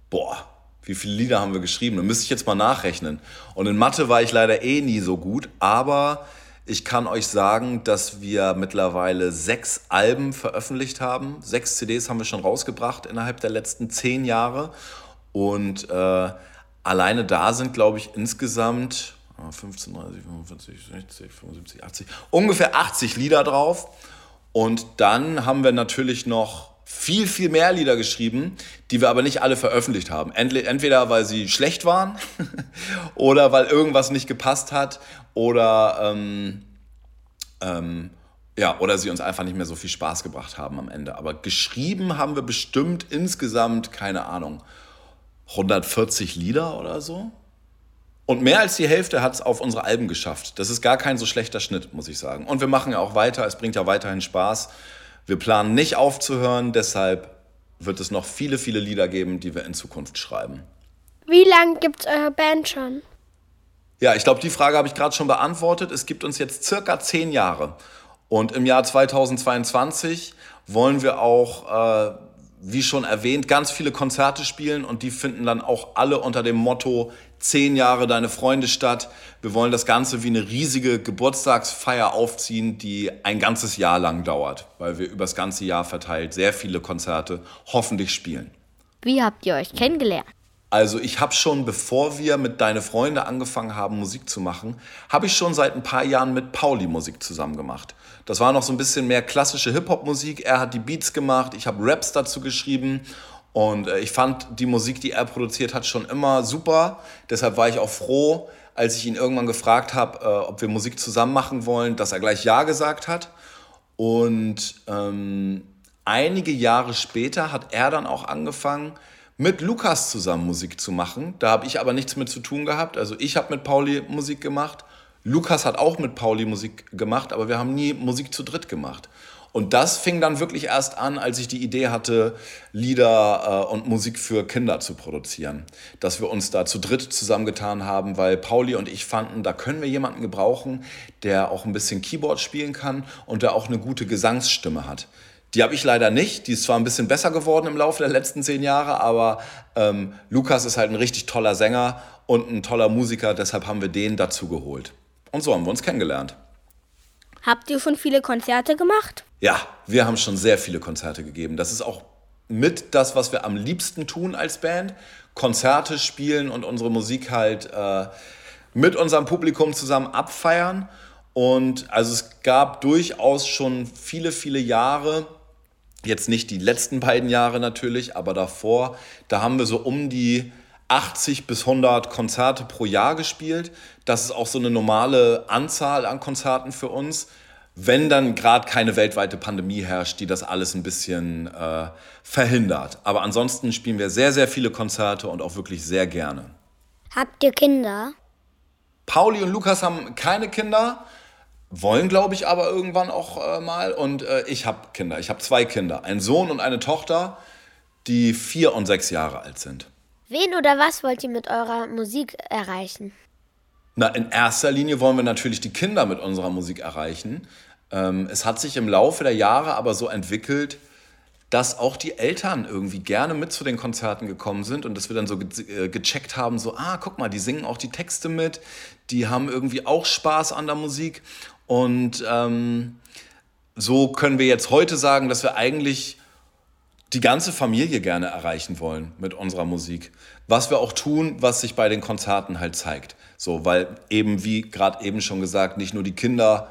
Boah, 0.10 0.46
wie 0.84 0.96
viele 0.96 1.14
Lieder 1.14 1.40
haben 1.40 1.54
wir 1.54 1.62
geschrieben? 1.62 1.96
Da 1.96 2.04
müsste 2.04 2.26
ich 2.26 2.30
jetzt 2.30 2.46
mal 2.46 2.56
nachrechnen. 2.56 3.22
Und 3.56 3.68
in 3.68 3.78
Mathe 3.78 4.10
war 4.10 4.22
ich 4.22 4.34
leider 4.34 4.62
eh 4.62 4.82
nie 4.82 5.00
so 5.00 5.16
gut, 5.18 5.48
aber 5.60 6.26
Ich 6.70 6.84
kann 6.84 7.08
euch 7.08 7.28
sagen, 7.28 7.86
dass 7.86 8.20
wir 8.20 8.54
mittlerweile 8.54 9.32
sechs 9.32 9.86
Alben 9.88 10.34
veröffentlicht 10.34 11.00
haben. 11.00 11.38
Sechs 11.40 11.78
CDs 11.78 12.10
haben 12.10 12.18
wir 12.20 12.26
schon 12.26 12.42
rausgebracht 12.42 13.06
innerhalb 13.06 13.40
der 13.40 13.52
letzten 13.52 13.90
zehn 13.90 14.26
Jahre. 14.26 14.72
Und 15.32 15.90
äh, 15.90 16.30
alleine 16.88 17.26
da 17.26 17.54
sind, 17.54 17.74
glaube 17.74 17.98
ich, 17.98 18.12
insgesamt 18.16 19.16
15, 19.52 19.94
30, 19.94 20.22
45, 20.24 20.86
60, 20.92 21.32
75, 21.32 21.84
80, 21.84 22.08
ungefähr 22.32 22.76
80 22.76 23.18
Lieder 23.18 23.44
drauf. 23.44 23.90
Und 24.52 24.86
dann 24.98 25.46
haben 25.46 25.64
wir 25.64 25.72
natürlich 25.72 26.26
noch 26.26 26.72
viel, 26.86 27.28
viel 27.28 27.50
mehr 27.50 27.74
Lieder 27.74 27.96
geschrieben, 27.96 28.56
die 28.90 29.02
wir 29.02 29.10
aber 29.10 29.22
nicht 29.22 29.42
alle 29.42 29.58
veröffentlicht 29.58 30.10
haben. 30.10 30.32
Entweder 30.32 31.10
weil 31.10 31.26
sie 31.26 31.50
schlecht 31.50 31.86
waren 31.86 32.18
oder 33.16 33.52
weil 33.52 33.66
irgendwas 33.66 34.10
nicht 34.10 34.26
gepasst 34.26 34.72
hat 34.72 35.00
oder, 35.34 36.00
ähm, 36.02 36.64
ähm, 37.62 38.10
ja, 38.58 38.80
oder 38.80 38.98
sie 38.98 39.12
uns 39.12 39.22
einfach 39.22 39.44
nicht 39.44 39.56
mehr 39.56 39.66
so 39.68 39.76
viel 39.76 39.90
Spaß 39.90 40.24
gebracht 40.24 40.58
haben 40.58 40.80
am 40.80 40.90
Ende. 40.90 41.18
Aber 41.18 41.36
geschrieben 41.36 42.18
haben 42.18 42.36
wir 42.36 42.42
bestimmt 42.42 43.06
insgesamt, 43.12 43.92
keine 43.92 44.26
Ahnung, 44.26 44.64
140 45.50 46.36
Lieder 46.36 46.80
oder 46.80 47.02
so. 47.02 47.32
Und 48.26 48.42
mehr 48.42 48.60
als 48.60 48.76
die 48.76 48.88
Hälfte 48.88 49.22
hat 49.22 49.36
es 49.36 49.42
auf 49.42 49.62
unsere 49.62 49.86
Alben 49.86 50.08
geschafft. 50.10 50.60
Das 50.60 50.70
ist 50.70 50.82
gar 50.82 50.98
kein 50.98 51.18
so 51.18 51.26
schlechter 51.26 51.62
Schnitt, 51.62 51.94
muss 51.94 52.10
ich 52.10 52.20
sagen. 52.20 52.46
Und 52.46 52.60
wir 52.60 52.68
machen 52.68 52.92
ja 52.92 53.00
auch 53.00 53.16
weiter, 53.16 53.46
es 53.46 53.58
bringt 53.58 53.76
ja 53.76 53.86
weiterhin 53.86 54.20
Spaß. 54.20 54.70
Wir 55.26 55.40
planen 55.40 55.74
nicht 55.74 55.96
aufzuhören, 55.96 56.74
deshalb 56.74 57.30
wird 57.80 58.00
es 58.00 58.12
noch 58.12 58.26
viele, 58.26 58.58
viele 58.58 58.80
Lieder 58.80 59.08
geben, 59.08 59.40
die 59.40 59.56
wir 59.56 59.66
in 59.66 59.74
Zukunft 59.74 60.18
schreiben. 60.18 60.64
Wie 61.26 61.44
lange 61.44 61.80
gibt 61.80 62.02
es 62.02 62.08
eure 62.08 62.32
Band 62.32 62.68
schon? 62.68 63.02
Ja, 64.00 64.14
ich 64.14 64.24
glaube, 64.24 64.42
die 64.42 64.50
Frage 64.50 64.78
habe 64.78 64.88
ich 64.88 64.94
gerade 64.94 65.16
schon 65.16 65.28
beantwortet. 65.28 65.92
Es 65.92 66.06
gibt 66.06 66.24
uns 66.24 66.38
jetzt 66.38 66.64
circa 66.64 67.00
zehn 67.00 67.32
Jahre. 67.32 67.76
Und 68.30 68.52
im 68.52 68.66
Jahr 68.66 68.84
2022 68.84 70.34
wollen 70.68 71.02
wir 71.02 71.20
auch, 71.22 72.12
äh, 72.12 72.14
wie 72.60 72.82
schon 72.82 73.04
erwähnt, 73.04 73.48
ganz 73.48 73.72
viele 73.72 73.92
Konzerte 73.92 74.44
spielen 74.44 74.84
und 74.84 75.04
die 75.04 75.12
finden 75.12 75.46
dann 75.46 75.62
auch 75.62 75.96
alle 75.96 76.20
unter 76.20 76.42
dem 76.42 76.56
Motto 76.56 77.12
zehn 77.40 77.76
Jahre 77.76 78.08
deine 78.08 78.30
Freunde 78.30 78.68
statt. 78.68 79.10
Wir 79.42 79.54
wollen 79.54 79.72
das 79.72 79.86
Ganze 79.86 80.24
wie 80.24 80.28
eine 80.28 80.50
riesige 80.50 81.00
Geburtstagsfeier 81.00 82.14
aufziehen, 82.14 82.78
die 82.78 83.12
ein 83.24 83.40
ganzes 83.40 83.78
Jahr 83.78 84.00
lang 84.00 84.24
dauert, 84.24 84.66
weil 84.80 84.98
wir 84.98 85.10
übers 85.10 85.36
ganze 85.36 85.66
Jahr 85.66 85.84
verteilt 85.84 86.34
sehr 86.34 86.52
viele 86.52 86.80
Konzerte 86.80 87.42
hoffentlich 87.68 88.14
spielen. 88.14 88.50
Wie 89.04 89.22
habt 89.22 89.46
ihr 89.46 89.56
euch 89.56 89.74
kennengelernt? 89.74 90.26
Also 90.70 91.00
ich 91.00 91.22
habe 91.22 91.34
schon, 91.34 91.64
bevor 91.64 92.18
wir 92.18 92.38
mit 92.38 92.60
Deine 92.60 92.82
Freunde 92.82 93.26
angefangen 93.26 93.76
haben, 93.76 94.00
Musik 94.00 94.30
zu 94.30 94.42
machen, 94.42 94.76
habe 95.08 95.28
ich 95.28 95.38
schon 95.38 95.54
seit 95.54 95.76
ein 95.76 95.84
paar 95.84 96.04
Jahren 96.04 96.34
mit 96.34 96.52
Pauli 96.52 96.88
Musik 96.88 97.24
zusammen 97.24 97.56
gemacht. 97.56 97.96
Das 98.28 98.42
war 98.42 98.52
noch 98.52 98.62
so 98.62 98.74
ein 98.74 98.78
bisschen 98.78 99.08
mehr 99.08 99.22
klassische 99.22 99.72
Hip-Hop-Musik. 99.72 100.42
Er 100.46 100.60
hat 100.60 100.74
die 100.74 100.80
Beats 100.80 101.14
gemacht, 101.14 101.54
ich 101.56 101.66
habe 101.66 101.78
Raps 101.80 102.12
dazu 102.12 102.42
geschrieben 102.42 103.02
und 103.54 103.88
äh, 103.88 104.00
ich 104.00 104.12
fand 104.12 104.48
die 104.60 104.66
Musik, 104.66 105.00
die 105.00 105.12
er 105.12 105.26
produziert 105.26 105.74
hat, 105.74 105.86
schon 105.86 106.06
immer 106.06 106.44
super. 106.44 107.00
Deshalb 107.30 107.56
war 107.56 107.70
ich 107.70 107.80
auch 107.80 107.90
froh, 107.90 108.50
als 108.76 108.98
ich 108.98 109.06
ihn 109.06 109.16
irgendwann 109.16 109.48
gefragt 109.48 109.94
habe, 109.94 110.20
äh, 110.22 110.28
ob 110.28 110.62
wir 110.62 110.68
Musik 110.68 111.00
zusammen 111.00 111.32
machen 111.32 111.66
wollen, 111.66 111.96
dass 111.96 112.12
er 112.12 112.20
gleich 112.20 112.44
Ja 112.44 112.64
gesagt 112.64 113.08
hat. 113.08 113.30
Und 113.96 114.76
ähm, 114.88 115.64
einige 116.04 116.52
Jahre 116.52 116.94
später 116.94 117.54
hat 117.54 117.74
er 117.74 117.90
dann 117.90 118.06
auch 118.06 118.26
angefangen, 118.26 118.92
mit 119.38 119.62
Lukas 119.62 120.12
zusammen 120.12 120.46
Musik 120.46 120.82
zu 120.82 120.92
machen. 120.92 121.36
Da 121.40 121.50
habe 121.50 121.66
ich 121.66 121.80
aber 121.80 121.94
nichts 121.94 122.18
mit 122.18 122.28
zu 122.28 122.42
tun 122.42 122.66
gehabt. 122.66 122.98
Also 122.98 123.16
ich 123.20 123.38
habe 123.38 123.54
mit 123.56 123.64
Pauli 123.64 124.04
Musik 124.10 124.42
gemacht. 124.42 124.84
Lukas 125.28 125.66
hat 125.66 125.78
auch 125.78 126.00
mit 126.00 126.16
Pauli 126.16 126.46
Musik 126.46 126.86
gemacht, 126.98 127.34
aber 127.34 127.50
wir 127.50 127.60
haben 127.60 127.76
nie 127.76 127.94
Musik 127.94 128.34
zu 128.34 128.44
dritt 128.44 128.70
gemacht. 128.70 129.10
Und 129.52 129.74
das 129.74 129.98
fing 129.98 130.22
dann 130.22 130.40
wirklich 130.40 130.68
erst 130.68 130.98
an, 130.98 131.18
als 131.18 131.38
ich 131.38 131.50
die 131.50 131.62
Idee 131.62 131.90
hatte, 131.90 132.38
Lieder 132.72 133.66
äh, 133.68 133.74
und 133.74 133.88
Musik 133.90 134.20
für 134.20 134.48
Kinder 134.48 134.80
zu 134.80 134.94
produzieren. 134.94 135.66
Dass 136.00 136.22
wir 136.22 136.30
uns 136.30 136.50
da 136.50 136.66
zu 136.66 136.80
dritt 136.80 137.02
zusammengetan 137.02 137.84
haben, 137.84 138.16
weil 138.16 138.38
Pauli 138.38 138.76
und 138.76 138.88
ich 138.88 139.04
fanden, 139.04 139.44
da 139.44 139.52
können 139.52 139.82
wir 139.82 139.90
jemanden 139.90 140.22
gebrauchen, 140.22 140.86
der 141.24 141.52
auch 141.52 141.66
ein 141.66 141.74
bisschen 141.74 142.02
Keyboard 142.02 142.40
spielen 142.40 142.72
kann 142.72 143.04
und 143.26 143.44
der 143.44 143.54
auch 143.54 143.68
eine 143.68 143.80
gute 143.80 144.06
Gesangsstimme 144.06 144.88
hat. 144.88 145.10
Die 145.56 145.62
habe 145.62 145.74
ich 145.74 145.84
leider 145.84 146.10
nicht. 146.10 146.48
Die 146.48 146.54
ist 146.54 146.64
zwar 146.64 146.78
ein 146.80 146.86
bisschen 146.86 147.10
besser 147.10 147.32
geworden 147.32 147.68
im 147.68 147.76
Laufe 147.76 148.02
der 148.02 148.14
letzten 148.14 148.44
zehn 148.44 148.64
Jahre, 148.64 149.02
aber 149.02 149.40
ähm, 149.76 150.14
Lukas 150.30 150.64
ist 150.64 150.78
halt 150.78 150.90
ein 150.90 150.96
richtig 150.96 151.26
toller 151.26 151.54
Sänger 151.54 152.02
und 152.28 152.50
ein 152.50 152.64
toller 152.64 152.88
Musiker, 152.88 153.34
deshalb 153.34 153.68
haben 153.68 153.82
wir 153.82 153.90
den 153.90 154.16
dazu 154.16 154.48
geholt. 154.48 154.94
Und 155.32 155.42
so 155.42 155.54
haben 155.54 155.66
wir 155.66 155.70
uns 155.70 155.84
kennengelernt. 155.84 156.36
Habt 157.44 157.70
ihr 157.70 157.80
schon 157.80 157.96
viele 157.96 158.22
Konzerte 158.22 158.76
gemacht? 158.76 159.24
Ja, 159.40 159.60
wir 159.86 160.06
haben 160.06 160.18
schon 160.18 160.36
sehr 160.36 160.58
viele 160.58 160.80
Konzerte 160.80 161.24
gegeben. 161.24 161.58
Das 161.58 161.72
ist 161.72 161.82
auch 161.82 162.04
mit 162.48 162.94
das, 162.96 163.16
was 163.16 163.32
wir 163.32 163.46
am 163.46 163.56
liebsten 163.56 164.08
tun 164.08 164.36
als 164.36 164.60
Band. 164.60 164.94
Konzerte 165.34 166.00
spielen 166.00 166.50
und 166.50 166.66
unsere 166.66 166.90
Musik 166.90 167.30
halt 167.32 167.72
äh, 167.72 168.08
mit 168.74 168.96
unserem 168.96 169.26
Publikum 169.26 169.74
zusammen 169.74 170.08
abfeiern. 170.08 170.90
Und 171.34 171.92
also 171.92 172.14
es 172.14 172.42
gab 172.42 172.82
durchaus 172.82 173.48
schon 173.48 173.86
viele, 173.86 174.32
viele 174.32 174.60
Jahre, 174.60 175.28
jetzt 176.04 176.30
nicht 176.30 176.50
die 176.50 176.58
letzten 176.58 177.00
beiden 177.00 177.30
Jahre 177.30 177.60
natürlich, 177.60 178.16
aber 178.16 178.34
davor, 178.34 178.98
da 179.28 179.42
haben 179.42 179.60
wir 179.60 179.66
so 179.66 179.78
um 179.78 180.10
die 180.10 180.52
80 180.88 181.48
bis 181.48 181.62
100 181.62 182.10
Konzerte 182.10 182.64
pro 182.64 182.86
Jahr 182.86 183.16
gespielt. 183.16 183.72
Das 184.06 184.26
ist 184.26 184.32
auch 184.32 184.48
so 184.48 184.58
eine 184.60 184.70
normale 184.70 185.46
Anzahl 185.48 186.06
an 186.06 186.20
Konzerten 186.20 186.72
für 186.72 186.88
uns. 186.90 187.28
Wenn 187.76 188.10
dann 188.10 188.34
gerade 188.34 188.68
keine 188.68 188.96
weltweite 188.96 189.38
Pandemie 189.38 189.84
herrscht, 189.84 190.20
die 190.20 190.26
das 190.26 190.42
alles 190.42 190.74
ein 190.74 190.82
bisschen 190.82 191.48
äh, 191.48 191.90
verhindert. 192.24 193.00
Aber 193.04 193.22
ansonsten 193.22 193.72
spielen 193.72 194.00
wir 194.00 194.10
sehr, 194.10 194.34
sehr 194.34 194.48
viele 194.48 194.72
Konzerte 194.72 195.28
und 195.28 195.42
auch 195.42 195.56
wirklich 195.56 195.86
sehr 195.86 196.08
gerne. 196.08 196.46
Habt 197.16 197.44
ihr 197.44 197.52
Kinder? 197.52 198.14
Pauli 199.06 199.44
und 199.44 199.52
Lukas 199.52 199.84
haben 199.84 200.16
keine 200.16 200.50
Kinder, 200.50 201.06
wollen, 201.70 202.10
glaube 202.10 202.34
ich, 202.34 202.48
aber 202.48 202.70
irgendwann 202.70 203.12
auch 203.12 203.58
äh, 203.58 203.60
mal. 203.60 203.92
Und 203.92 204.24
äh, 204.24 204.44
ich 204.48 204.66
habe 204.66 204.80
Kinder. 204.94 205.20
Ich 205.20 205.30
habe 205.30 205.40
zwei 205.40 205.66
Kinder. 205.66 206.04
Einen 206.04 206.20
Sohn 206.20 206.50
und 206.50 206.60
eine 206.60 206.80
Tochter, 206.80 207.38
die 208.08 208.34
vier 208.34 208.74
und 208.74 208.86
sechs 208.86 209.10
Jahre 209.10 209.42
alt 209.42 209.60
sind. 209.60 209.88
Wen 210.30 210.56
oder 210.58 210.78
was 210.78 211.04
wollt 211.04 211.24
ihr 211.24 211.30
mit 211.30 211.48
eurer 211.48 211.88
Musik 211.88 212.36
erreichen? 212.50 213.14
Na, 213.96 214.08
in 214.08 214.30
erster 214.30 214.72
Linie 214.72 215.00
wollen 215.00 215.16
wir 215.16 215.24
natürlich 215.24 215.62
die 215.62 215.70
Kinder 215.70 216.06
mit 216.06 216.20
unserer 216.20 216.50
Musik 216.50 216.80
erreichen. 216.80 217.48
Ähm, 217.92 218.28
es 218.30 218.44
hat 218.44 218.60
sich 218.60 218.76
im 218.76 218.90
Laufe 218.90 219.24
der 219.24 219.34
Jahre 219.34 219.76
aber 219.76 219.94
so 219.94 220.10
entwickelt, 220.10 220.80
dass 221.50 221.80
auch 221.80 221.96
die 221.96 222.18
Eltern 222.18 222.66
irgendwie 222.70 223.00
gerne 223.00 223.34
mit 223.34 223.54
zu 223.54 223.64
den 223.64 223.78
Konzerten 223.78 224.28
gekommen 224.28 224.66
sind 224.66 224.86
und 224.86 224.96
dass 224.96 225.08
wir 225.10 225.16
dann 225.16 225.28
so 225.28 225.38
ge 225.38 225.86
äh, 225.86 225.88
gecheckt 225.88 226.36
haben, 226.36 226.60
so, 226.60 226.76
ah, 226.76 226.98
guck 226.98 227.20
mal, 227.20 227.30
die 227.30 227.40
singen 227.40 227.64
auch 227.64 227.78
die 227.78 227.90
Texte 227.90 228.28
mit, 228.28 228.60
die 229.10 229.28
haben 229.28 229.48
irgendwie 229.48 229.86
auch 229.86 230.06
Spaß 230.06 230.52
an 230.52 230.66
der 230.66 230.76
Musik 230.76 231.22
und 231.68 232.22
ähm, 232.30 233.00
so 233.78 234.10
können 234.10 234.40
wir 234.40 234.48
jetzt 234.48 234.72
heute 234.72 234.98
sagen, 234.98 235.30
dass 235.30 235.44
wir 235.44 235.56
eigentlich 235.56 236.18
die 237.14 237.22
ganze 237.22 237.52
Familie 237.52 238.02
gerne 238.02 238.28
erreichen 238.28 238.80
wollen 238.80 239.14
mit 239.18 239.34
unserer 239.34 239.66
Musik. 239.66 240.12
Was 240.48 240.70
wir 240.70 240.80
auch 240.80 240.92
tun, 240.92 241.38
was 241.40 241.62
sich 241.62 241.76
bei 241.76 241.90
den 241.90 242.02
Konzerten 242.02 242.60
halt 242.60 242.76
zeigt. 242.76 243.16
So, 243.38 243.64
weil 243.64 243.88
eben, 244.10 244.44
wie 244.44 244.62
gerade 244.62 245.04
eben 245.06 245.22
schon 245.22 245.40
gesagt, 245.40 245.78
nicht 245.78 245.94
nur 245.94 246.04
die 246.04 246.16
Kinder 246.16 246.70